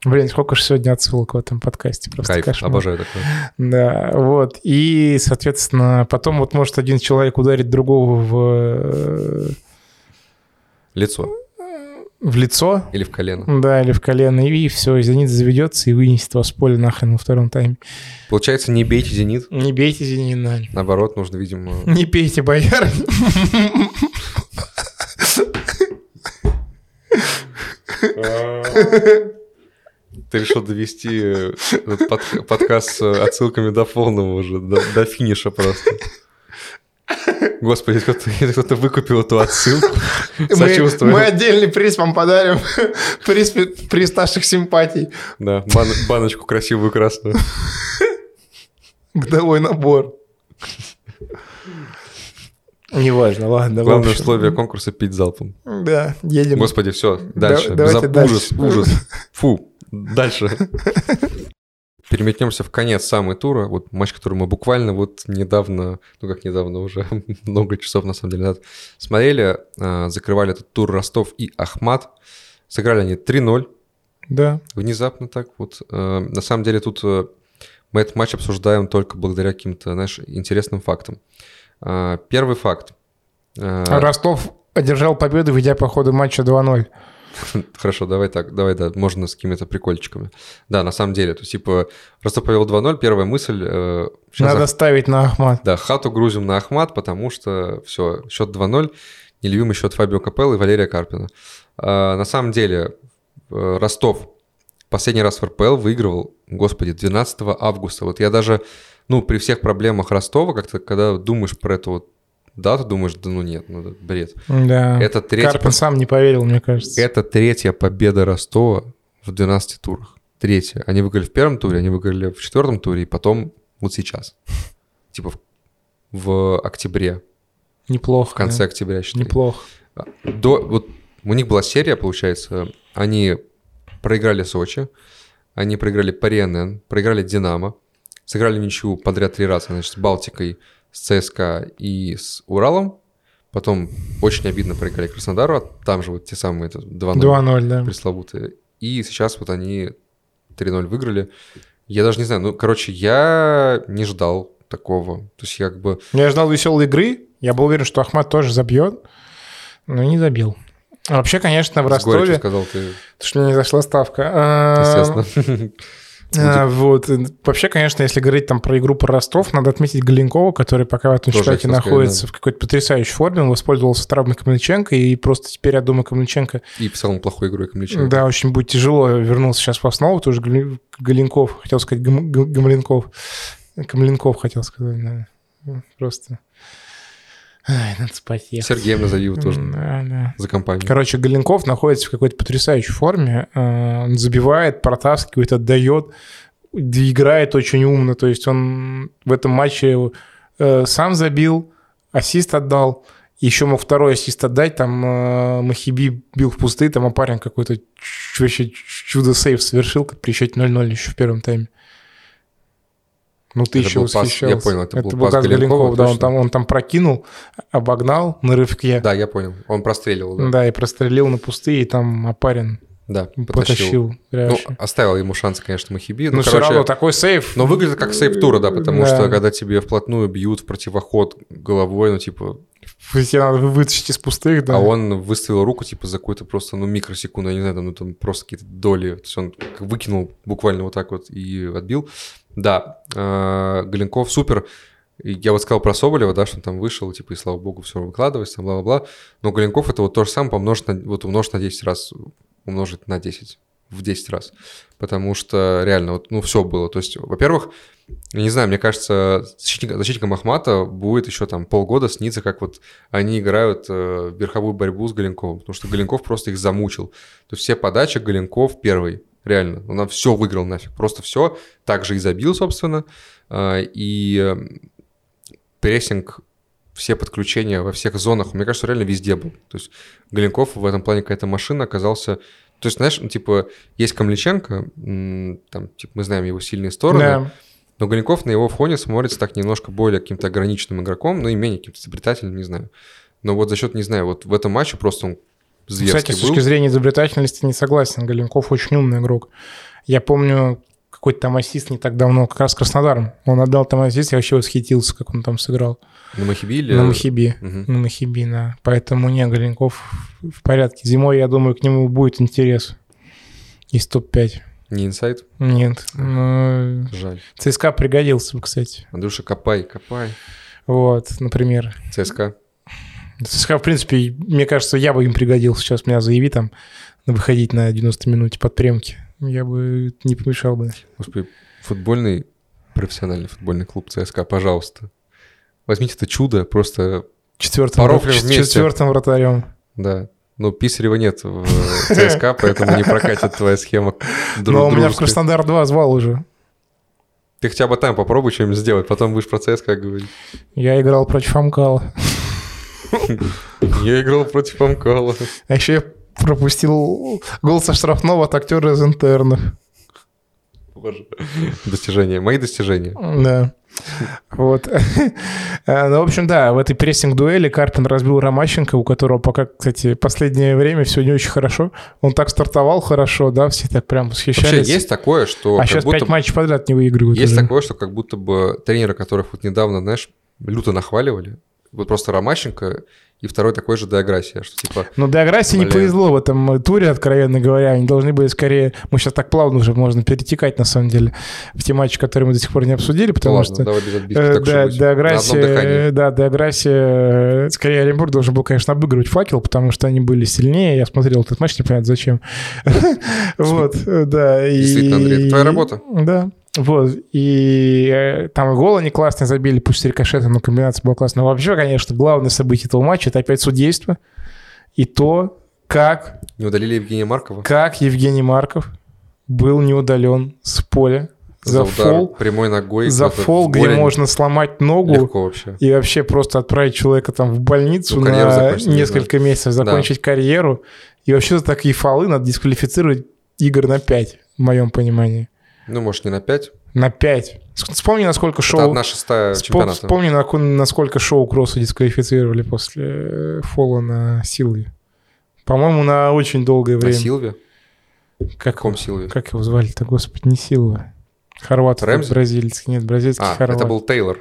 [0.06, 2.10] Блин, сколько же сегодня отсылок в этом подкасте.
[2.10, 2.72] Просто Кайф, кошмар.
[2.72, 3.24] обожаю такое.
[3.58, 4.60] Да, вот.
[4.64, 8.36] И, соответственно, потом вот может один человек ударить другого в,
[8.82, 9.50] э,
[10.96, 11.30] Лицо
[12.22, 13.62] в лицо, или в колено.
[13.62, 17.18] да, или в колено, и все, «Зенит» заведется и вынесет вас в поле нахрен во
[17.18, 17.78] втором тайме.
[18.30, 19.50] Получается, не бейте «Зенит».
[19.52, 20.60] Не бейте «Зенит», да.
[20.74, 21.74] Наоборот, нужно, видимо...
[21.86, 22.90] Не пейте, бояр.
[30.32, 35.06] Ты решил довести э, этот под- подкаст с э, отсылками до полного уже, до, до
[35.06, 35.92] финиша просто.
[37.62, 39.88] Господи, кто-то, кто-то выкупил эту отсылку.
[40.38, 41.12] Мы, Сочувствую.
[41.12, 42.60] мы отдельный приз вам подарим.
[43.26, 43.52] Приз,
[43.90, 45.10] приз наших симпатий.
[45.40, 47.36] Да, бан- баночку красивую красную.
[49.14, 50.16] Годовой набор.
[52.92, 53.84] Неважно, ладно.
[53.84, 55.54] Главное условие конкурса пить залпом.
[55.66, 56.58] Да, едем.
[56.60, 57.76] Господи, все, дальше.
[57.76, 58.34] давайте Безо- дальше.
[58.36, 58.90] Ужас, ужас.
[59.34, 60.50] Фу, дальше.
[62.10, 63.68] Переметнемся в конец самой тура.
[63.68, 67.06] Вот матч, который мы буквально вот недавно, ну как недавно, уже
[67.46, 68.64] много часов на самом деле назад
[68.98, 69.58] смотрели.
[69.80, 72.10] А, Закрывали этот тур Ростов и Ахмат.
[72.68, 73.68] Сыграли они 3-0.
[74.30, 74.60] Да.
[74.74, 75.82] Внезапно так вот.
[75.92, 77.26] Э, На самом деле тут э,
[77.92, 81.20] мы этот матч обсуждаем только благодаря каким-то, знаешь, интересным фактам.
[81.82, 82.94] А, Первый факт.
[83.56, 86.86] Ростов одержал победу, ведя по ходу матча 2-0.
[87.78, 90.30] Хорошо, давай так, давай, да, можно с какими-то прикольчиками.
[90.70, 91.88] Да, на самом деле, то есть, типа,
[92.22, 94.08] Ростов повел 2-0, первая мысль, э,
[94.40, 95.62] Надо ставить на Ахмат.
[95.64, 98.92] да, хату грузим на Ахмат, потому что все, счет 2-0,
[99.42, 101.28] нелюбимый счет Фабио Капеллы и Валерия Карпина.
[101.78, 102.96] А, на самом деле,
[103.50, 104.30] э, Ростов
[104.90, 108.06] последний раз в РПЛ выигрывал, господи, 12 августа.
[108.06, 108.62] Вот я даже,
[109.08, 112.08] ну, при всех проблемах Ростова, как-то, когда думаешь про эту вот
[112.56, 114.36] дату, думаешь, да ну нет, ну бред.
[114.48, 115.02] Да.
[115.02, 117.02] Это третий Карпин сам не поверил, мне кажется.
[117.02, 118.84] это третья победа Ростова
[119.24, 120.16] в 12 турах.
[120.40, 120.84] Третья.
[120.88, 124.36] Они выиграли в первом туре, они выиграли в четвертом туре, и потом вот сейчас.
[125.12, 125.40] Типа в,
[126.12, 127.22] в октябре,
[127.88, 128.32] Неплохо.
[128.32, 128.64] в конце да.
[128.66, 129.24] октября, считай.
[129.24, 129.60] Неплохо.
[130.24, 130.88] До, вот
[131.24, 133.38] у них была серия, получается, они
[134.02, 134.88] проиграли Сочи,
[135.56, 137.76] они проиграли Париэнен, проиграли Динамо,
[138.26, 140.58] сыграли ничью подряд три раза, значит, с Балтикой,
[140.92, 143.00] с ЦСКА и с Уралом,
[143.52, 143.90] потом
[144.22, 147.84] очень обидно проиграли Краснодару, а там же вот те самые это 2-0 2-0, да.
[147.84, 148.54] пресловутые.
[148.80, 149.92] И сейчас вот они
[150.58, 151.30] 3-0 выиграли.
[151.88, 155.20] Я даже не знаю, ну, короче, я не ждал такого.
[155.36, 156.00] То есть я как бы...
[156.14, 157.26] Я ждал веселой игры.
[157.42, 159.02] Я был уверен, что Ахмат тоже забьет,
[159.88, 160.56] но не забил.
[161.08, 162.36] А вообще, конечно, в с Ростове...
[162.36, 164.32] сказал ты, Потому что меня не зашла ставка.
[164.32, 165.72] А, естественно.
[166.38, 167.10] а, Вот.
[167.44, 171.14] Вообще, конечно, если говорить там про игру про Ростов, надо отметить Галенкова, который пока в
[171.16, 172.28] этом сказать, находится да.
[172.28, 173.42] в какой-то потрясающей форме.
[173.42, 177.68] Он воспользовался травмой Камличенко, и просто теперь, я думаю, Камличенко, И в целом плохой игрой
[177.68, 178.08] Камличенко.
[178.08, 180.20] да, очень будет тяжело вернулся сейчас в основу.
[180.20, 180.42] Тоже
[181.00, 183.06] Галенков, хотел сказать Гам- Гам- Гамленков.
[183.88, 185.28] Камленков хотел сказать, да.
[185.98, 186.40] Просто...
[187.70, 188.68] Ай, надо спать ехать.
[188.68, 190.34] Сергеем назови его тоже Да, да.
[190.38, 190.88] за компанию.
[190.88, 193.48] Короче, Галенков находится в какой-то потрясающей форме.
[193.54, 196.08] Э, Он забивает, протаскивает, отдает,
[196.74, 198.16] играет очень умно.
[198.16, 199.96] То есть он в этом матче
[200.58, 201.72] э, сам забил,
[202.12, 203.06] ассист отдал.
[203.40, 204.76] Еще мог второй ассист отдать.
[204.76, 207.84] Там э, Махиби бил в пустые, там а парень какой-то ч-
[208.40, 208.70] вообще
[209.08, 211.68] чудо-сейв совершил при счете 0-0 еще в первом тайме.
[213.56, 214.58] Ну, ты Это еще пас, я восхищался.
[214.64, 217.26] понял, это был был пас Галенкова, Галенкова, да, он там, он там прокинул,
[217.72, 219.00] обогнал на рывке.
[219.02, 219.54] Да, я понял.
[219.68, 220.50] Он простреливал, да.
[220.50, 222.80] Да, и прострелил на пустые, и там Апарин
[223.10, 224.14] Да, потащил.
[224.32, 224.70] потащил.
[224.70, 226.30] Ну, оставил ему шанс, конечно, Махиби.
[226.30, 227.56] Ну, Ну, все короче, равно такой сейф.
[227.58, 229.08] но выглядит как сейф тура, да, потому Да.
[229.08, 232.60] что когда тебе вплотную бьют в противоход головой, ну, типа,
[233.14, 234.78] Тебе надо вытащить из пустых, да.
[234.78, 237.94] А он выставил руку, типа, за какую-то просто, ну, микросекунду, я не знаю, там, ну,
[237.94, 239.16] там просто какие-то доли.
[239.16, 242.08] То есть он выкинул буквально вот так вот и отбил.
[242.56, 244.66] Да, э, Галенков супер.
[245.22, 248.00] Я вот сказал про Соболева, да, что он там вышел, типа, и слава богу, все
[248.00, 249.06] выкладывается, там, бла-бла-бла.
[249.42, 252.14] Но Галенков это вот то же самое помножить на, вот умножить на 10 раз.
[252.66, 254.54] Умножить на 10 в 10 раз.
[254.98, 256.90] Потому что реально, вот, ну, все было.
[256.90, 257.70] То есть, во-первых,
[258.34, 262.82] я не знаю, мне кажется, защитник, защитникам Ахмата будет еще там полгода сниться, как вот
[263.12, 267.08] они играют э, верховую борьбу с Галенковым, потому что Галенков просто их замучил.
[267.48, 269.84] То есть все подачи Галенков первый, реально.
[269.88, 271.58] Он все выиграл нафиг, просто все.
[271.86, 273.06] Также и забил, собственно.
[273.50, 274.56] Э, и э,
[275.80, 276.42] прессинг
[277.00, 279.52] все подключения во всех зонах, мне кажется, реально везде был.
[279.70, 279.90] То есть
[280.32, 282.40] Галенков в этом плане какая-то машина оказался
[282.80, 287.52] то есть, знаешь, ну, типа, есть Камличенко, там, типа, мы знаем его сильные стороны, да.
[288.00, 291.80] но Галенков на его фоне смотрится так немножко более каким-то ограниченным игроком, ну и менее
[291.80, 292.90] каким-то изобретательным, не знаю.
[293.44, 295.38] Но вот за счет, не знаю, вот в этом матче просто он
[295.88, 298.26] зверский Кстати, с точки зрения изобретательности не согласен.
[298.26, 299.50] Галенков очень умный игрок.
[300.06, 300.82] Я помню,
[301.20, 303.34] какой-то там ассист не так давно, как раз Краснодаром.
[303.46, 306.00] Он отдал там ассист, я вообще восхитился, как он там сыграл.
[306.38, 306.94] На Махиби или...
[306.94, 307.92] На Махиби, угу.
[307.92, 308.78] на Махиби, да.
[308.84, 310.02] Поэтому не, Галенков
[310.42, 311.02] в порядке.
[311.04, 312.96] Зимой, я думаю, к нему будет интерес
[313.92, 314.62] из топ-5.
[314.92, 315.44] Не инсайд?
[315.60, 316.06] Нет.
[316.14, 317.06] Но...
[317.12, 317.42] Жаль.
[317.58, 319.06] ЦСКА пригодился бы, кстати.
[319.12, 320.30] Андрюша, копай, копай.
[320.88, 321.96] Вот, например.
[322.14, 322.56] ЦСКА?
[323.44, 326.06] ЦСКА, в принципе, мне кажется, я бы им пригодился сейчас.
[326.06, 326.72] Меня заяви там
[327.26, 329.18] выходить на 90 минут под премки.
[329.40, 330.92] Я бы не помешал бы.
[331.18, 331.48] Господи,
[331.82, 332.46] футбольный,
[332.94, 335.10] профессиональный футбольный клуб ЦСКА, пожалуйста.
[335.88, 337.26] Возьмите это чудо, просто
[337.58, 338.24] четвертым, врат...
[338.24, 339.66] четвертым вратарем.
[339.96, 340.30] Да.
[340.58, 341.66] Ну, Писарева нет в
[342.08, 344.16] ЦСКА, поэтому не прокатит твоя схема.
[344.58, 346.44] Но у меня в Краснодар 2 звал уже.
[347.62, 350.30] Ты хотя бы там попробуй что-нибудь сделать, потом будешь про ЦСКА говорить.
[350.76, 352.14] Я играл против Амкала.
[354.04, 355.36] Я играл против Амкала.
[355.68, 356.04] А еще я
[356.40, 359.60] пропустил гол со штрафного от актера из интернов.
[360.96, 361.28] Боже.
[361.86, 362.42] Достижения.
[362.42, 363.14] Мои достижения.
[363.14, 363.74] Да.
[364.52, 364.88] Вот.
[365.88, 370.76] ну, в общем, да, в этой прессинг-дуэли Карпин разбил Ромащенко, у которого пока, кстати, последнее
[370.76, 371.92] время все не очень хорошо.
[372.22, 374.78] Он так стартовал хорошо, да, все так прям восхищались.
[374.80, 375.80] Вообще есть такое, что...
[375.80, 376.20] А сейчас будто...
[376.20, 377.40] пять матчей подряд не выигрывают.
[377.40, 377.62] Есть уже.
[377.62, 380.30] такое, что как будто бы тренеры, которых вот недавно, знаешь,
[380.60, 381.58] люто нахваливали,
[381.92, 383.04] вот просто Ромащенко
[383.42, 385.08] и второй такой же Деограссия, что типа...
[385.16, 387.92] Ну, Деограссии не повезло в этом туре, откровенно говоря.
[387.92, 388.92] Они должны были скорее...
[389.12, 391.34] Мы сейчас так плавно уже можно перетекать, на самом деле,
[391.74, 393.84] в те матчи, которые мы до сих пор не обсудили, потому ну, ладно, что...
[393.86, 396.12] давай без отбитки, э, да, Деограссия...
[396.12, 397.70] Да, Деограссия...
[397.70, 400.98] Скорее, Оренбург должен был, конечно, обыгрывать факел, потому что они были сильнее.
[400.98, 402.42] Я смотрел этот матч, не понятно зачем.
[403.58, 404.70] Вот, да.
[404.70, 406.02] Действительно, Андрей, твоя работа.
[406.12, 406.50] Да.
[406.80, 411.44] Вот, и э, там и гол они классно забили, пусть рикошетом, но комбинация была классная.
[411.44, 414.18] Но вообще, конечно, главное событие этого матча– это опять судейство.
[414.96, 416.40] И то, как...
[416.58, 417.62] Не удалили Евгения Маркова?
[417.64, 418.90] Как Евгений Марков
[419.48, 421.30] был не удален с поля
[421.64, 422.28] за, за фол.
[422.28, 423.10] прямой ногой.
[423.10, 425.14] За фол, где можно сломать ногу.
[425.14, 425.76] Легко вообще.
[425.80, 430.24] И вообще просто отправить человека там в больницу ну, на несколько месяцев, закончить да.
[430.24, 430.84] карьеру.
[431.26, 433.26] И вообще за такие фолы надо дисквалифицировать
[433.58, 435.50] игр на 5, в моем понимании.
[435.90, 436.72] Ну, может, не на 5?
[436.94, 437.62] На 5.
[437.76, 438.80] Вспомни, насколько шоу...
[438.80, 439.94] Это одна шестая чемпионата.
[439.94, 444.92] Вспомни, насколько шоу Кросса дисквалифицировали после э, фола на Силве.
[445.66, 447.14] По-моему, на очень долгое время.
[447.16, 447.56] На Силве?
[448.58, 449.28] Как, Каком Силве?
[449.28, 451.14] Как его звали-то, господи, не Силва.
[451.62, 453.78] Хорват, бразильский, нет, бразильский а, хорват.
[453.78, 454.40] это был Тейлор.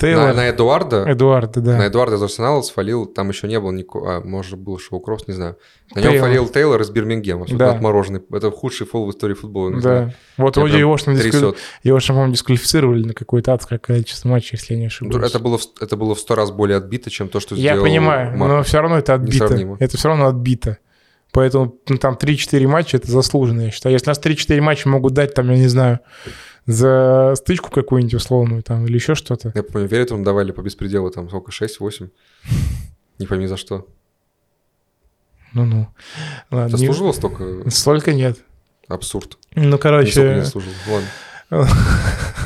[0.00, 0.28] Тейлор.
[0.28, 1.04] На, на Эдуарда.
[1.06, 1.76] Эдуарда, да.
[1.76, 5.34] На Эдуарда из Арсенала свалил, там еще не было никакого, а, может, был шоу-кросс, не
[5.34, 5.58] знаю.
[5.94, 6.14] На Тейлор.
[6.14, 7.72] нем фалил Тейлор из Бирмингема, да.
[7.72, 8.22] отмороженный.
[8.32, 9.72] Это худший фол в истории футбола.
[9.72, 9.80] да.
[9.80, 10.14] Знаю.
[10.38, 11.54] Вот вроде его, что дисквали...
[11.82, 15.30] его, что, по-моему, дисквалифицировали на какое-то адское количество матчей, если я не ошибаюсь.
[15.30, 17.90] Это было, это было в сто раз более отбито, чем то, что я сделал Я
[17.90, 18.52] понимаю, Марк.
[18.52, 19.76] но все равно это отбито.
[19.78, 20.78] Это все равно отбито.
[21.32, 23.92] Поэтому ну, там 3-4 матча– это заслуженно, я считаю.
[23.92, 26.00] Если нас 3-4 матча могут дать, там, я не знаю,
[26.66, 29.52] за стычку какую-нибудь условную там или еще что-то.
[29.54, 32.10] Я помню, Веритум давали по беспределу там сколько, 6-8?
[33.18, 33.86] Не пойми за что.
[35.52, 35.88] Ну-ну.
[36.50, 37.12] Ладно, не...
[37.12, 37.70] столько?
[37.70, 38.38] Столько нет.
[38.88, 39.38] Абсурд.
[39.54, 40.36] Ну, короче...
[40.36, 40.72] Не заслужил.
[40.88, 41.08] Ладно.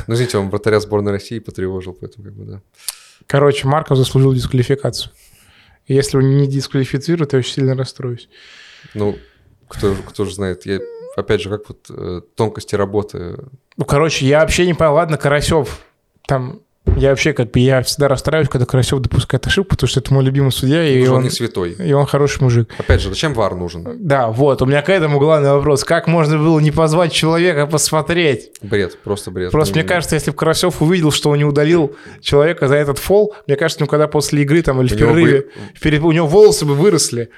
[0.07, 2.61] Ну, извините, он вратаря сборной России потревожил, поэтому как бы, да.
[3.25, 5.11] Короче, Марков заслужил дисквалификацию.
[5.87, 8.29] Если он не дисквалифицирует, я очень сильно расстроюсь.
[8.93, 9.17] Ну,
[9.67, 10.65] кто, кто же знает.
[10.65, 10.79] Я
[11.15, 13.37] опять же, как вот э, тонкости работы.
[13.77, 14.93] Ну, короче, я вообще не понял.
[14.93, 15.81] Ладно, Карасев,
[16.27, 16.61] там
[16.97, 20.23] я вообще как бы, я всегда расстраиваюсь, когда Карасев допускает ошибку, потому что это мой
[20.23, 20.87] любимый судья.
[20.87, 21.71] И он, он не святой.
[21.73, 22.69] И он хороший мужик.
[22.77, 24.07] Опять же, зачем ВАР нужен?
[24.07, 25.83] Да, вот, у меня к этому главный вопрос.
[25.83, 28.51] Как можно было не позвать человека посмотреть?
[28.61, 29.51] Бред, просто бред.
[29.51, 33.35] Просто мне кажется, если бы Карасев увидел, что он не удалил человека за этот фол,
[33.47, 35.47] мне кажется, ну когда после игры там или у в перерыве, бы...
[35.81, 37.29] перед, у него волосы бы выросли.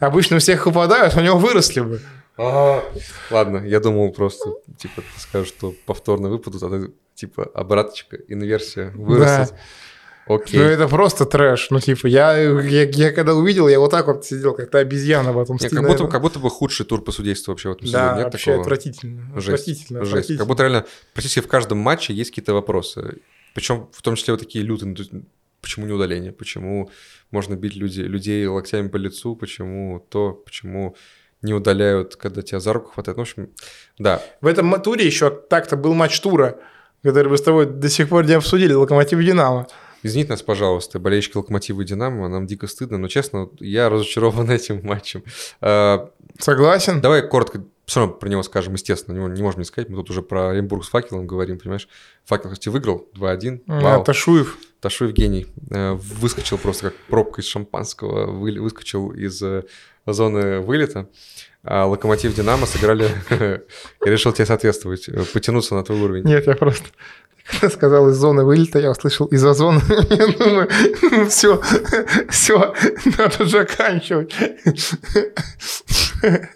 [0.00, 2.00] Обычно у всех упадают, у него выросли бы.
[2.36, 8.90] Ладно, я думал просто, типа, ты скажешь, что повторно выпадут, а ты, типа, обраточка, инверсия
[8.94, 9.54] вырастет.
[10.26, 10.58] Окей.
[10.58, 11.68] Ну, это просто трэш.
[11.70, 15.38] Ну, типа, я, я, я когда увидел, я вот так вот сидел, как-то обезьяна в
[15.38, 15.76] этом стиле.
[15.76, 18.14] как, будто, как будто бы худший тур по судейству вообще в этом Да.
[18.16, 18.62] Нет вообще такого?
[18.62, 19.22] отвратительно.
[19.34, 19.48] Жесть.
[19.48, 20.08] Отвратительно, Жесть.
[20.08, 20.38] отвратительно.
[20.38, 23.18] Как будто реально практически в каждом матче есть какие-то вопросы.
[23.54, 24.94] Причем в том числе вот такие лютые.
[25.10, 25.24] ну,
[25.60, 26.32] Почему не удаление?
[26.32, 26.90] Почему
[27.30, 29.36] можно бить люди, людей локтями по лицу?
[29.36, 30.32] Почему то?
[30.32, 30.96] Почему
[31.44, 33.16] не удаляют, когда тебя за руку хватает?
[33.16, 33.50] Ну, в общем,
[33.98, 34.20] да.
[34.40, 36.58] В этом туре еще так-то был матч тура,
[37.02, 39.66] который мы с тобой до сих пор не обсудили, Локомотив Динамо.
[40.02, 44.80] Извините нас, пожалуйста, болельщики Локомотива и Динамо, нам дико стыдно, но честно, я разочарован этим
[44.84, 45.22] матчем.
[45.60, 47.00] А, Согласен?
[47.00, 49.88] Давай коротко все равно про него скажем, естественно, него не можем не сказать.
[49.90, 51.88] Мы тут уже про Оренбург с факелом говорим, понимаешь?
[52.24, 53.62] Факел, кстати, выиграл 2-1.
[53.66, 54.04] А, Вау.
[54.04, 54.58] Ташуев.
[54.80, 55.46] Ташуев гений.
[55.70, 59.64] Э, Выскочил просто как пробка из шампанского, вы- выскочил из э,
[60.06, 61.08] зоны вылета.
[61.62, 63.10] А Локомотив Динамо сыграли...
[63.30, 66.24] Я решил тебе соответствовать, э, потянуться на твой уровень.
[66.24, 66.84] Нет, я просто...
[67.46, 69.80] Когда сказал из зоны вылета, я услышал из-за зоны.
[70.10, 70.68] Я думаю,
[71.28, 71.60] все,
[72.30, 72.74] все,
[73.18, 74.34] надо заканчивать.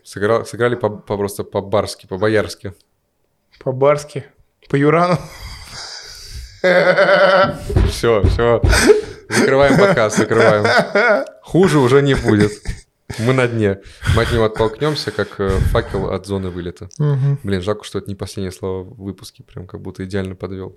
[0.03, 2.73] Сыграл- Сыграли по, по- просто по-барски, по-боярски.
[3.63, 4.25] По-барски,
[4.71, 5.19] по-юрану.
[6.63, 8.63] Все, все.
[9.29, 11.27] Закрываем подкаст, закрываем.
[11.43, 12.53] Хуже уже не будет.
[13.19, 13.79] Мы на дне.
[14.15, 16.89] Мы от него оттолкнемся, как э, факел от зоны вылета.
[16.99, 17.39] Мгм.
[17.43, 19.43] Блин, жалко, что это не последнее слово в выпуске.
[19.43, 20.77] Прям как будто идеально подвел.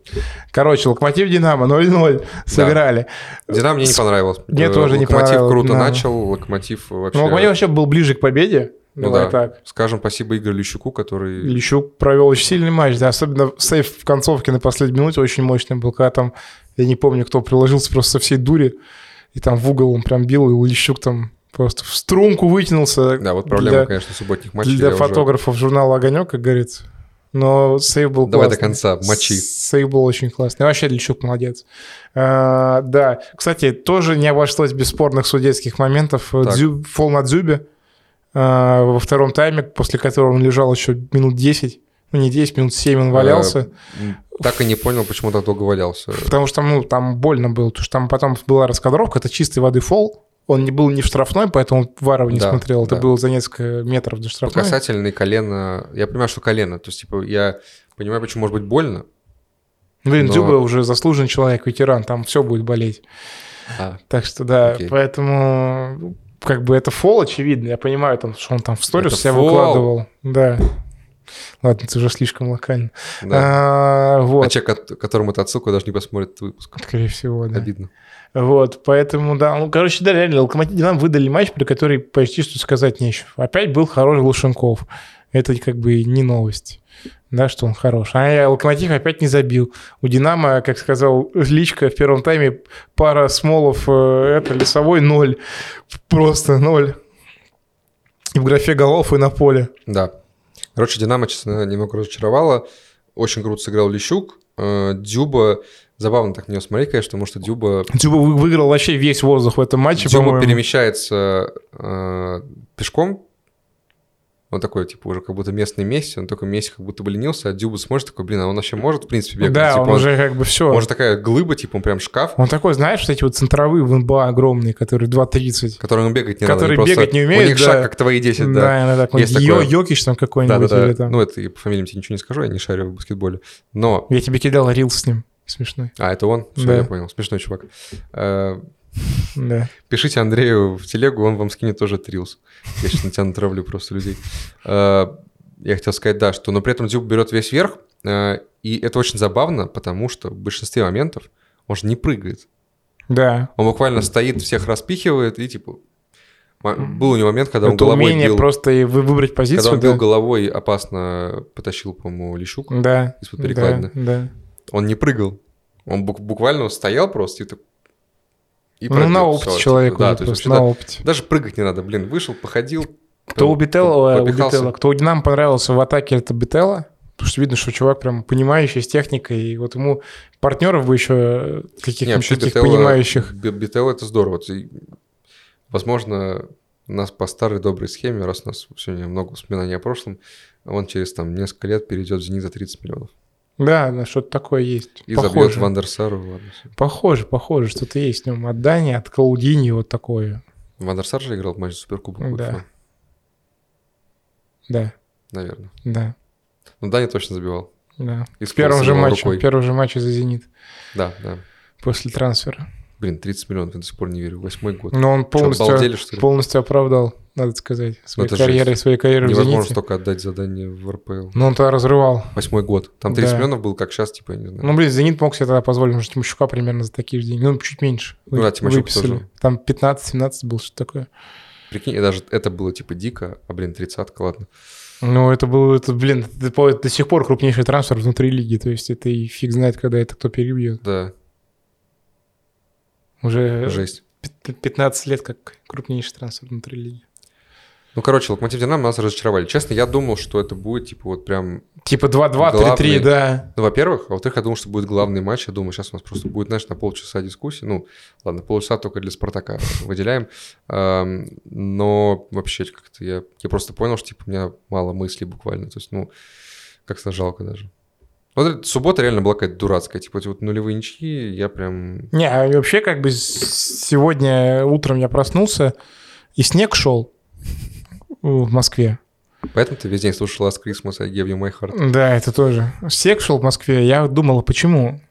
[0.52, 3.08] Короче, Локомотив Динамо 0-0 сыграли.
[3.50, 4.38] Динамо мне не понравилось.
[4.48, 5.84] Мне Э, тоже не Локомотив понравилось, круто Динамо.
[5.90, 7.18] начал, Локомотив вообще...
[7.20, 8.72] Ну, Локомотив вообще был ближе к победе.
[8.96, 9.30] Ну Давай да.
[9.30, 9.62] так.
[9.64, 11.42] Скажем спасибо Игорю Лещуку, который...
[11.42, 15.78] Лещук провел очень сильный матч, да, особенно сейф в концовке на последней минуте очень мощный
[15.78, 16.34] был, когда там,
[16.76, 18.76] я не помню, кто приложился просто со всей дури,
[19.34, 23.18] и там в угол он прям бил, и Лещук там просто в струнку вытянулся.
[23.18, 24.76] Да, вот проблема, для, конечно, субботних матчей.
[24.78, 26.84] для я уже- фотографов журнала «Огонек», как говорится.
[27.34, 28.62] Но сейв был Давай до классный.
[28.92, 29.36] конца, мочи.
[29.36, 30.66] Сейв был очень классный.
[30.66, 31.64] Вообще Лещук молодец.
[32.14, 33.20] А, да.
[33.38, 36.34] Кстати, тоже не обошлось без спорных судейских моментов.
[36.34, 37.68] Дзю- фол на Дзюбе
[38.34, 41.80] а, во втором тайме, после которого он лежал еще минут 10.
[42.12, 43.70] Ну, не 10, минут 7 он валялся.
[44.02, 46.12] М, Так и не понял, почему так долго валялся.
[46.12, 47.70] Потому что ну, там больно было.
[47.70, 49.20] Потому что там потом была раскадровка.
[49.20, 50.26] Это чистой воды фол.
[50.52, 52.84] Он не был не в штрафной, поэтому Варов не Да, смотрел.
[52.86, 53.02] Это да.
[53.02, 54.64] было за несколько метров до штрафной.
[54.64, 55.90] По касательной колено...
[55.94, 56.78] Я понимаю, что колено.
[56.80, 57.60] То есть, типа, я
[57.96, 59.06] понимаю, почему может быть больно.
[60.04, 62.04] Блин, но- Дзюба уже заслуженный человек, ветеран.
[62.04, 63.02] Там все будет болеть.
[63.80, 64.90] А, Так что да, Окей.
[64.90, 67.68] поэтому ну, как бы это фол, очевидно.
[67.70, 69.46] Я понимаю, там, что он там в сторис себя фол.
[69.46, 70.08] выкладывал.
[70.24, 70.58] Да.
[71.64, 72.92] Ладно, это уже слишком локально.
[73.22, 73.38] да.
[73.38, 76.76] А, А вот, человек, от- которому это отсылка, даже не посмотрит выпуск.
[76.84, 77.60] скорее всего, да.
[77.60, 77.90] Обидно.
[78.34, 82.58] Вот, поэтому, да, ну, короче, да, реально, Локомотив Динамо выдали матч, про который почти что
[82.60, 83.28] сказать нечего.
[83.36, 84.86] Опять был хороший Лушенков.
[85.34, 86.80] Это как бы не новость,
[87.30, 88.12] да, что он хорош.
[88.14, 89.74] А Локомотив опять не забил.
[90.02, 92.60] У Динамо, как сказал Личка в первом тайме,
[92.96, 95.38] пара смолов, э, это лесовой ноль.
[96.08, 96.96] Просто ноль.
[98.34, 99.70] И в графе голов, и на поле.
[99.86, 100.12] Да.
[100.74, 102.66] Короче, Динамо, честно, немного разочаровало.
[103.14, 104.40] Очень круто сыграл Лещук.
[104.58, 105.60] Э, Дюба...
[106.02, 109.58] Забавно так на него смотреть, конечно, потому что Дюба, Дзюба вы- выиграл вообще весь воздух
[109.58, 110.42] в этом матче, Дюба по-моему.
[110.48, 112.42] перемещается э,
[112.76, 113.28] пешком.
[114.50, 116.20] Он такой, типа, уже как будто местный Месси.
[116.20, 118.76] Он такой Месси как будто бы ленился, а Дюба смотрит такой, блин, а он вообще
[118.76, 119.54] может, в принципе, бегать?
[119.54, 120.70] Да, Типа, он уже как бы все.
[120.70, 123.86] Он же такая глыба, типа, он прям шкаф, Он такой, знаешь, вот эти вот центровые
[123.86, 125.78] в НБА огромные, которые 2.30.
[125.78, 126.82] который ему бегать не Который надо.
[126.82, 127.64] Они бегать не умеет, У них да.
[127.64, 128.60] шаг, как твои 10, да.
[128.62, 129.70] Да, иногда какой-нибудь Есть Йо- такое.
[129.72, 130.60] Йокич там какой-нибудь.
[130.70, 130.86] Да-да-да.
[130.88, 131.12] или там.
[131.12, 133.40] Ну, это по фамилиям тебе ничего не скажу, я не шарю в баскетболе.
[133.72, 134.08] Но...
[134.10, 135.24] Я тебе кидал рил с ним.
[135.46, 135.92] Смешной.
[135.98, 136.48] А, это он?
[136.56, 136.76] Все, Да.
[136.78, 137.10] я понял.
[137.10, 137.66] Смешной чувак.
[138.14, 138.60] Э,
[139.36, 139.70] Да.
[139.90, 142.40] Пишите Андрею в телегу, он вам скинет тоже трилс.
[142.84, 144.18] Я сейчас на тебя натравлю просто людей.
[144.66, 145.08] Э,
[145.64, 148.98] Я хотел сказать, да, что, но при этом Дюб берет весь верх, э, и это
[148.98, 151.30] очень забавно, потому что в большинстве моментов
[151.68, 152.48] он же не прыгает.
[153.10, 153.50] Да.
[153.58, 155.78] Он буквально стоит, всех распихивает, и типа...
[156.64, 158.38] Был у него момент, когда он Это головой умение бил...
[158.38, 159.74] просто и вы- выбрать Когда позицию.
[159.74, 159.98] он бил да.
[159.98, 163.16] головой, опасно потащил, по-моему, Лещук Да.
[163.22, 163.92] из-под Да, перекладины.
[163.96, 164.30] да.
[164.72, 165.40] Он не прыгал.
[165.86, 167.60] Он бук- буквально стоял просто и так...
[168.80, 171.04] И Ну, пробил на опыте типа, человек да, то есть на да, опыте.
[171.04, 172.86] Даже прыгать не надо, блин, вышел, походил.
[173.26, 176.88] Кто у Бителла, у кто у Динамо понравился в атаке, это Бителла.
[177.16, 180.02] Потому что видно, что чувак прям понимающий с техникой, и вот ему
[180.40, 183.36] партнеров бы еще каких-нибудь таких понимающих.
[183.36, 184.42] Б- Бителла это здорово.
[185.70, 186.48] Возможно,
[186.88, 190.20] нас по старой доброй схеме, раз у нас сегодня много воспоминаний о прошлом,
[190.66, 193.10] он через там несколько лет перейдет в «Зенит» за 30 миллионов.
[193.66, 195.04] Да, да, что-то такое есть.
[195.06, 195.60] И забьет похоже.
[195.60, 196.18] Вандерсару.
[196.20, 196.52] Ладно.
[196.76, 200.42] Похоже, похоже, что-то есть в нем отдание от Клаудини вот такое.
[200.80, 202.66] Вандерсар же играл в матче Суперкубок Да.
[204.70, 204.94] Да,
[205.32, 205.70] наверное.
[205.84, 206.16] да,
[206.80, 207.72] Ну, Дани точно забивал.
[207.98, 208.26] да.
[208.40, 209.38] И В первом же матче, рукой.
[209.38, 210.44] в первом же матче за «Зенит»
[210.96, 211.38] Да, да.
[211.82, 212.68] после трансфера.
[213.00, 214.40] Блин, 30 миллионов, я до сих пор не верю.
[214.40, 214.94] Восьмой год.
[214.94, 216.22] Но он Что, полностью, обалдели, что ли?
[216.22, 219.74] полностью оправдал, надо сказать, своей это карьерой, своей карьерой в Невозможно «Зените».
[219.74, 221.30] столько отдать задание в РПЛ.
[221.34, 222.24] Но он тогда разрывал.
[222.36, 222.92] Восьмой год.
[223.00, 223.38] Там 30 Да.
[223.38, 224.66] миллионов был, как сейчас, типа, я не знаю.
[224.66, 227.44] Ну, блин, «Зенит» мог себе тогда позволить, может, Тимощука примерно за такие же деньги.
[227.44, 228.18] Ну, чуть меньше.
[228.26, 229.08] Ну Вы- да, Тимощук выписали.
[229.08, 229.30] тоже.
[229.40, 231.08] Там 15-17 был, что такое.
[231.70, 234.48] Прикинь, даже это было, типа, дико, а, блин, тридцатка, ладно.
[235.00, 238.58] Ну, это был, это, блин, это до сих пор крупнейший трансфер внутри лиги.
[238.58, 240.84] То есть это и фиг знает, когда это кто перебьет.
[240.84, 241.14] Да,
[243.24, 244.04] Уже жесть.
[244.44, 247.02] пи- 15 лет как крупнейший трансфер внутри лиги.
[247.94, 249.46] Ну, короче, Локомотив Динамо нас разочаровали.
[249.46, 251.64] Честно, я думал, что это будет, типа, вот прям...
[251.84, 253.00] Типа 2-2, 3-3, Главный.
[253.00, 253.54] да.
[253.58, 255.48] Ну, во-первых, а во-вторых, я думал, что будет главный матч.
[255.48, 257.66] Я думаю, сейчас у нас просто будет, знаешь, на полчаса дискуссии.
[257.66, 257.88] Ну,
[258.24, 260.28] ладно, полчаса только для Спартака выделяем.
[260.70, 265.70] Но вообще как-то я, я просто понял, что, типа, у меня мало мыслей буквально.
[265.70, 266.12] То есть, ну,
[266.86, 267.70] как-то жалко даже.
[268.36, 270.02] Вот суббота реально была какая-то дурацкая.
[270.02, 272.08] Типа, эти вот нулевые ничьи, я прям...
[272.14, 275.74] Не, а вообще как бы сегодня утром я проснулся,
[276.36, 277.12] и снег шел
[278.22, 279.00] в Москве.
[279.54, 281.92] Поэтому ты весь день слушал Last Christmas, I gave you my heart.
[281.92, 282.72] Да, это тоже.
[282.90, 285.02] Снег шел в Москве, я думал, почему?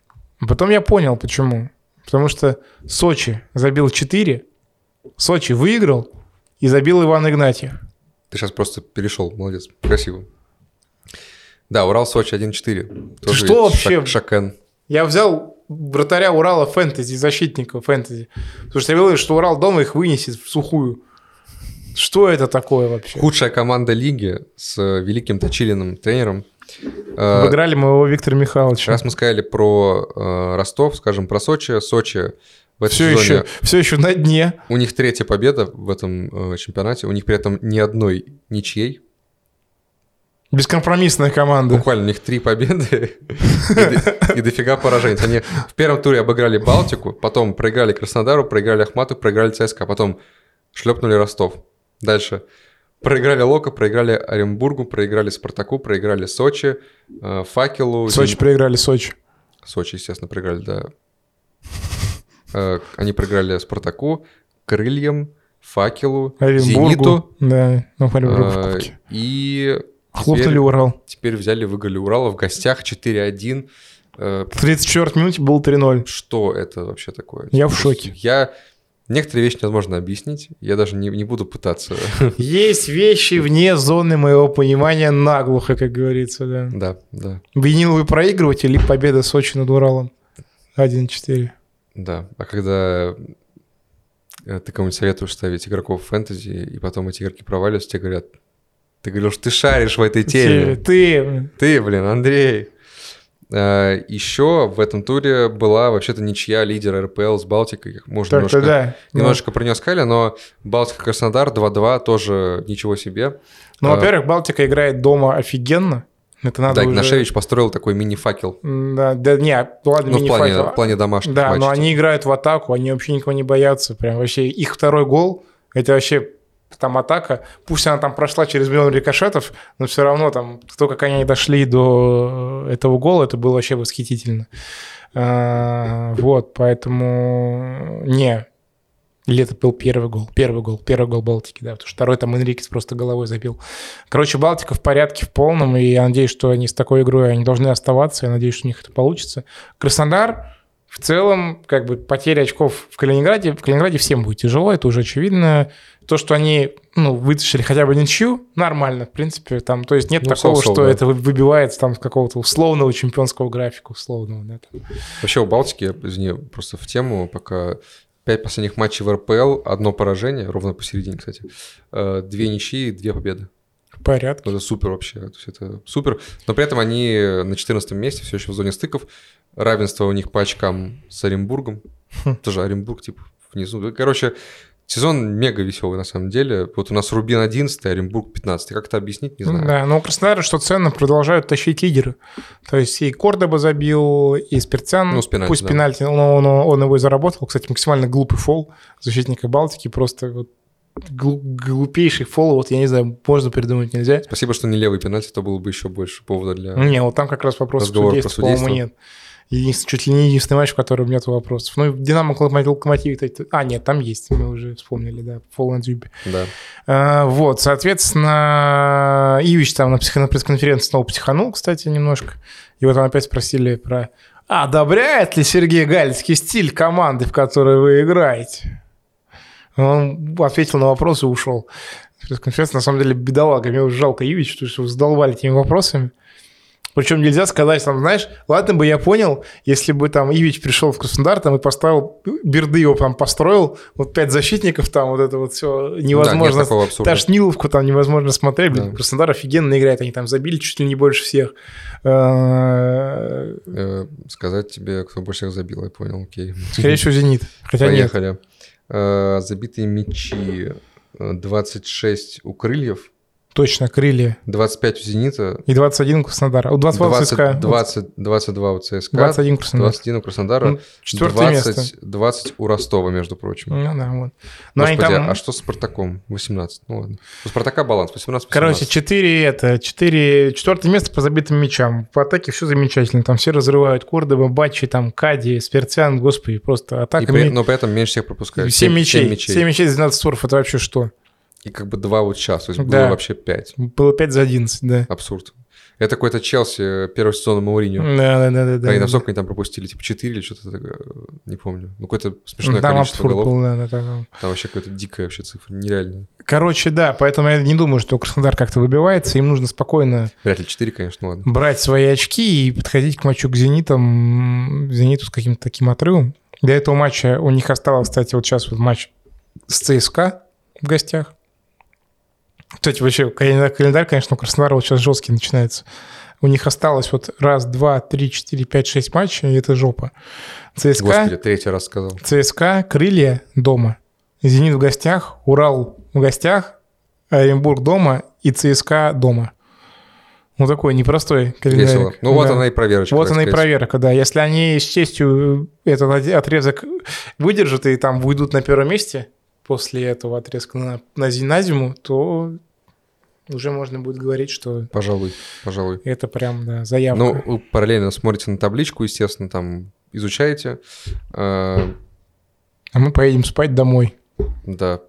[0.47, 1.71] Потом я понял, почему.
[2.05, 4.45] Потому что Сочи забил 4,
[5.17, 6.11] Сочи выиграл
[6.61, 7.73] и забил Иван Игнатьев.
[8.31, 10.25] Ты сейчас просто перешел, молодец, красиво.
[11.69, 13.17] Да, Урал-Сочи 1-4.
[13.21, 14.01] Тоже что ведь вообще?
[14.01, 14.57] Шак- Шакен.
[14.89, 18.29] Я взял вратаря Урала фэнтези, защитника фэнтези.
[18.67, 21.03] Потому что я говорил, что Урал дома их вынесет в сухую.
[21.95, 23.19] Что это такое вообще?
[23.19, 26.45] Худшая команда лиги с э, великим Точилиным тренером.
[27.17, 28.93] Э, Обыграли моего Виктора Михайловича.
[28.93, 31.81] Раз мы сказали про э, Ростов, скажем, про Сочи.
[31.81, 32.33] Сочи
[32.79, 34.55] в этом Все сезоне еще, все еще на дне.
[34.69, 37.07] у них третья победа в этом э, чемпионате.
[37.07, 39.01] У них при этом ни одной ничьей.
[40.53, 41.77] Бескомпромиссная команда.
[41.77, 43.19] Буквально у них три победы
[44.35, 45.17] и дофига поражений.
[45.23, 50.19] Они в первом туре обыграли Балтику, потом проиграли Краснодару, проиграли Ахмату, проиграли ЦСКА, потом
[50.73, 51.55] шлепнули Ростов.
[52.01, 52.43] Дальше.
[53.03, 56.77] Проиграли Лока, проиграли Оренбургу, проиграли Спартаку, проиграли Сочи,
[57.23, 58.09] э, Факелу.
[58.11, 59.15] Сочи Зен- проиграли Сочи.
[59.65, 60.85] Сочи, естественно, проиграли, да.
[62.53, 64.27] Э, Они проиграли Спартаку,
[64.65, 65.31] Крыльям,
[65.61, 66.89] Факелу, Оренбургу.
[66.89, 67.37] Зениту.
[67.41, 68.79] Да, ну, э.
[69.11, 69.79] И
[70.13, 71.03] Хлопнули теперь- Урал.
[71.07, 73.69] теперь взяли, выиграли Урала в гостях 4-1.
[74.19, 76.05] Э, В 34 минуте был 3-0.
[76.07, 77.49] Что это вообще такое?
[77.53, 78.13] Я в шоке.
[78.17, 78.53] Я...
[79.11, 80.51] Некоторые вещи невозможно объяснить.
[80.61, 81.97] Я даже не, не буду пытаться.
[82.39, 86.69] Есть вещи вне зоны моего понимания наглухо, как говорится, да.
[86.73, 90.13] Да, да, Виниловый проигрыватель или победа Сочи над Уралом.
[90.77, 91.51] 1-4.
[91.97, 92.29] да.
[92.39, 93.17] А когда
[94.47, 98.27] э, ты кому-нибудь советуешь ставить игроков в фэнтези, и потом эти игроки проваливаются, тебе говорят,
[99.03, 100.77] ты говорил, что ты шаришь в этой теме.
[100.77, 102.69] Ты, Ты, блин, Андрей.
[103.51, 107.95] Еще в этом туре была вообще-то ничья лидера РПЛ с Балтикой.
[107.95, 108.95] так-то немножко, да.
[109.13, 113.39] Ну, немножко про нее сказали, но Балтика Краснодар 2-2 тоже ничего себе.
[113.81, 116.05] Ну, А, во-первых, Балтика играет дома офигенно.
[116.43, 118.59] Это надо да, уже- Игнашевич построил такой мини-факел.
[118.63, 121.81] Да, да, не, ладно, Ну, в плане, в плане домашних Да, но матчей.
[121.83, 123.95] они играют в атаку, они вообще никого не боятся.
[123.95, 125.45] Прям вообще их второй гол,
[125.75, 126.29] это вообще
[126.79, 127.43] там атака.
[127.67, 131.65] Пусть она там прошла через миллион рикошетов, но все равно там то, как они дошли
[131.65, 134.47] до этого гола, это было вообще восхитительно.
[135.15, 138.47] А, Вот, поэтому не.
[139.27, 140.29] Или это был первый гол?
[140.35, 143.61] Первый гол, первый гол Балтики, да, потому что второй там Энрикес просто головой забил.
[144.09, 147.45] Короче, Балтика в порядке, в полном, и я надеюсь, что они с такой игрой, они
[147.45, 149.45] должны оставаться, я надеюсь, что у них это получится.
[149.79, 150.57] Краснодар,
[150.89, 155.01] в целом, как бы потеря очков в Калининграде, в Калининграде всем будет тяжело, это уже
[155.01, 155.71] очевидно.
[156.11, 160.25] То, что они, ну, вытащили хотя бы ничью, нормально, в принципе, там, то есть нет
[160.25, 160.91] Ну, такого, соу-соу, что да.
[160.91, 164.81] это вы- выбивается там с какого-то условного чемпионского графика, условного, да, там.
[165.23, 167.77] Вообще у Балтики, я, извини, просто в тему, пока
[168.25, 171.45] пять последних матчей в РПЛ, одно поражение, ровно посередине, кстати,
[171.93, 173.47] э, две ничьи и две победы.
[173.91, 174.43] в порядке.
[174.51, 176.19] Ну, Это супер вообще, то есть это супер.
[176.49, 179.07] Но при этом они на 14 месте, все еще в зоне стыков.
[179.55, 181.83] Равенство у них по очкам с Оренбургом.
[182.25, 182.35] Хм.
[182.37, 183.93] Тоже Оренбург, типа, внизу.
[183.93, 184.33] Короче,
[184.91, 186.69] сезон мега веселый на самом деле.
[186.75, 188.71] Вот у нас Рубин 11, Оренбург 15.
[188.71, 189.65] Как это объяснить, не знаю.
[189.65, 192.17] Да, но у Краснодара, что ценно, продолжают тащить лидеры.
[192.69, 195.11] То есть и Кордоба забил, и Спиртян.
[195.15, 195.69] Ну, с пенальти, Пусть да.
[195.69, 197.47] пенальти, но он, он его и заработал.
[197.47, 199.87] Кстати, максимально глупый фол защитника Балтики.
[199.87, 200.49] Просто вот
[201.09, 202.57] глу- глупейший фол.
[202.57, 204.23] Вот я не знаю, можно придумать, нельзя.
[204.25, 206.75] Спасибо, что не левый пенальти, то было бы еще больше повода для...
[206.75, 208.95] Не, вот там как раз вопрос Разговор судейства, по-моему, нет.
[209.51, 211.77] Единственный, чуть ли не единственный матч, в котором нет вопросов.
[211.77, 213.19] Ну, в Динамо Локомотив,
[213.51, 216.11] А, нет, там есть, мы уже вспомнили, да, фол на Дзюбе.
[216.27, 216.47] Да.
[216.87, 222.35] А, Вот, соответственно, Ивич там на, психо- на пресс-конференции снова психанул, кстати, немножко.
[222.81, 224.11] Его там опять спросили про
[224.47, 228.83] одобряет ли Сергей Галицкий стиль команды, в которой вы играете?
[229.77, 231.69] Он ответил на вопрос и ушел.
[232.23, 233.71] Пресс-конференция, на самом деле, бедолага.
[233.71, 236.11] Мне уже жалко Ивич, что вы задолбали этими вопросами.
[236.95, 240.99] Причем нельзя сказать, там, знаешь, ладно бы я понял, если бы там Ивич пришел в
[240.99, 245.53] Краснодар там и поставил, Берды его там построил, вот пять защитников там, вот это вот
[245.53, 246.65] все невозможно.
[246.65, 248.73] Да, Ташниловку там невозможно смотреть.
[248.73, 248.91] Да.
[248.91, 251.55] Краснодар офигенно играет, они там забили чуть ли не больше всех.
[252.03, 253.57] Э,
[254.29, 256.55] сказать тебе, кто больше всех забил, я понял, окей.
[256.73, 257.43] Скорее всего, «Зенит».
[257.63, 258.27] Хотя Поехали.
[258.31, 258.43] Нет.
[258.89, 260.73] Э, забитые мячи
[261.19, 263.11] 26 э, у крыльев,
[263.55, 264.39] Точно, крылья.
[264.47, 265.61] 25 у «Зенита».
[265.67, 266.77] И 21 у Краснодара.
[266.77, 267.59] 22 20, у ЦСКА.
[267.61, 269.17] 20, 22 у ЦСКА.
[269.17, 269.91] 21 у Краснодара.
[269.91, 270.67] 21 у Краснодара.
[270.67, 271.97] Ну, четвертое 20, место.
[272.01, 273.73] 20 у Ростова, между прочим.
[273.73, 274.31] Ну да, вот.
[274.75, 275.31] Но Господи, там...
[275.31, 276.23] а что с «Спартаком»?
[276.29, 276.83] 18.
[276.89, 277.17] Ну ладно.
[277.45, 278.49] У «Спартака» баланс 18 18.
[278.49, 280.53] Короче, 4 это, 4...
[280.55, 282.07] Четвертое место по забитым мячам.
[282.13, 283.23] По атаке все замечательно.
[283.23, 287.25] Там все разрывают Кордова, Бачи, там Кади, Сперцян, господи, просто атака.
[287.25, 287.51] И при...
[287.51, 288.73] Но при этом меньше всех пропускают.
[288.73, 289.23] 7, 7 мячей.
[289.23, 289.55] 7 мячей.
[289.55, 291.11] 7 мячей из 12 створов, это вообще что?
[291.65, 293.03] И как бы два вот сейчас, то есть да.
[293.03, 293.75] было вообще пять.
[293.77, 295.07] Было пять за одиннадцать, да.
[295.09, 295.53] Абсурд.
[296.01, 298.03] Это какой-то Челси первого сезона Мауриньо.
[298.17, 298.89] Да, да, да, да.
[298.89, 299.87] Они да, там сколько они там пропустили?
[299.87, 300.97] Типа 4 или что-то такое?
[301.45, 301.91] Не помню.
[301.99, 303.45] Ну, какое-то смешное там количество голов.
[303.45, 304.27] Был, да, да, да.
[304.41, 306.25] Там вообще какая-то дикая вообще цифра, нереальная.
[306.47, 309.37] Короче, да, поэтому я не думаю, что Краснодар как-то выбивается.
[309.37, 310.31] Им нужно спокойно...
[310.43, 311.43] Вряд ли 4, конечно, ладно.
[311.45, 316.35] Брать свои очки и подходить к матчу к «Зенитам», «Зениту» с каким-то таким отрывом.
[316.63, 319.11] Для этого матча у них осталось, кстати, вот сейчас вот матч
[319.67, 320.45] с ЦСКА
[320.81, 321.35] в гостях.
[322.73, 325.85] Кстати, вообще календарь, конечно, у Краснодара вот сейчас жесткий начинается.
[326.43, 330.13] У них осталось вот раз, два, три, четыре, пять, шесть матчей, и это жопа.
[330.75, 331.05] ЦСКА...
[331.05, 332.19] Господи, третий раз сказал.
[332.23, 333.99] ЦСКА, Крылья дома.
[334.43, 336.77] Зенит в гостях, Урал в гостях,
[337.29, 339.53] Оренбург дома и ЦСКА дома.
[340.57, 341.87] Ну, такой непростой календарь.
[341.87, 342.13] Весело.
[342.23, 342.55] Ну, вот да.
[342.55, 343.15] она и проверочка.
[343.15, 343.49] Вот она сказать.
[343.49, 344.11] и проверка, да.
[344.11, 346.85] Если они с честью этот отрезок
[347.39, 349.29] выдержат и там выйдут на первом месте,
[349.71, 352.55] после этого отрезка на, на, на зиму, то
[353.49, 354.89] уже можно будет говорить, что...
[354.91, 356.01] Пожалуй, пожалуй.
[356.05, 357.23] Это прям, да, заявка.
[357.23, 360.81] Ну, вы параллельно смотрите на табличку, естественно, там изучаете.
[361.33, 361.89] А,
[362.93, 364.17] а мы поедем спать домой.
[364.67, 365.03] Да,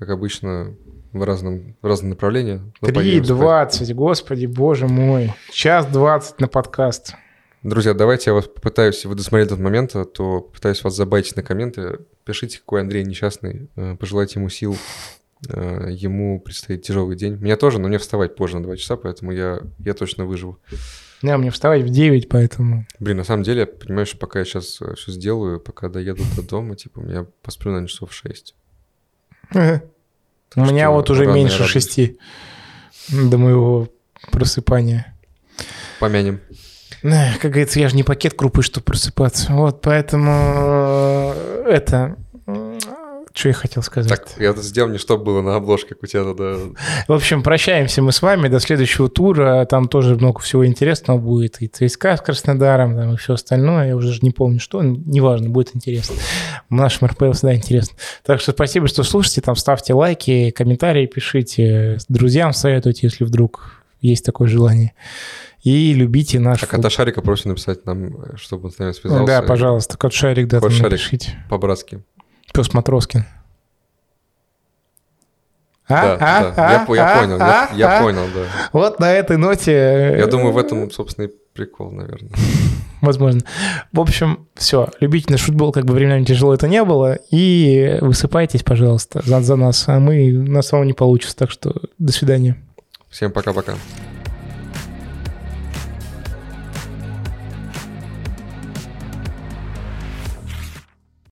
[0.00, 0.74] как обычно,
[1.12, 2.60] в, разном, в разные направления.
[2.80, 5.32] Три двадцать, господи, боже мой.
[5.52, 7.14] Час двадцать на подкаст.
[7.62, 11.44] Друзья, давайте я вас попытаюсь, вы досмотрели этот момент, а то попытаюсь вас забайтить на
[11.44, 12.00] комменты.
[12.24, 14.76] Пишите, какой Андрей несчастный, э, пожелайте ему сил,
[15.48, 17.36] э, ему предстоит тяжелый день.
[17.36, 20.58] Меня тоже, но мне вставать позже на 2 часа, поэтому я, я точно выживу.
[21.22, 22.84] Да, мне вставать в 9, поэтому...
[22.98, 26.74] Блин, на самом деле, понимаешь, пока я сейчас э, все сделаю, пока доеду до дома,
[26.74, 28.56] типа, я посплю, на часов 6.
[29.54, 29.58] У
[30.56, 32.18] меня вот уже меньше шести
[33.08, 33.88] до моего
[34.32, 35.16] просыпания.
[36.00, 36.40] Помянем.
[37.02, 39.52] Как говорится, я же не пакет крупы, чтобы просыпаться.
[39.52, 42.16] Вот, поэтому э, это...
[43.34, 44.10] Что я хотел сказать?
[44.10, 46.58] Так, я сделал не чтобы было на обложке, как у тебя надо...
[47.08, 49.64] В общем, прощаемся мы с вами до следующего тура.
[49.64, 51.62] Там тоже много всего интересного будет.
[51.62, 53.88] И ЦСКА с Краснодаром, там, и все остальное.
[53.88, 54.82] Я уже не помню, что.
[54.82, 56.16] Неважно, будет интересно.
[56.68, 57.96] В нашем РПЛ всегда интересно.
[58.22, 59.40] Так что спасибо, что слушаете.
[59.40, 61.98] Там ставьте лайки, комментарии пишите.
[62.08, 64.92] Друзьям советуйте, если вдруг есть такое желание
[65.62, 66.62] и любите наш...
[66.62, 69.26] А кота Шарика просим написать нам, чтобы он с нами связался.
[69.26, 71.38] Да, пожалуйста, кот Шарик, да, кот Шарик, напишите.
[71.48, 72.02] по-братски.
[72.52, 73.24] Пес Матроскин.
[75.88, 76.02] А?
[76.02, 76.40] Да, а?
[76.42, 76.54] да.
[76.56, 76.72] А?
[76.72, 77.46] Я, я понял, а?
[77.46, 78.02] я, я а?
[78.02, 78.46] понял, да.
[78.72, 80.16] Вот на этой ноте...
[80.18, 82.30] Я думаю, в этом, собственно, и прикол, наверное.
[83.00, 83.42] Возможно.
[83.92, 84.88] В общем, все.
[85.00, 87.18] Любите наш футбол, как бы временами тяжело это не было.
[87.30, 89.84] И высыпайтесь, пожалуйста, за, за нас.
[89.88, 91.36] А мы, на самом не получится.
[91.36, 92.56] Так что до свидания.
[93.12, 93.76] Всем пока-пока.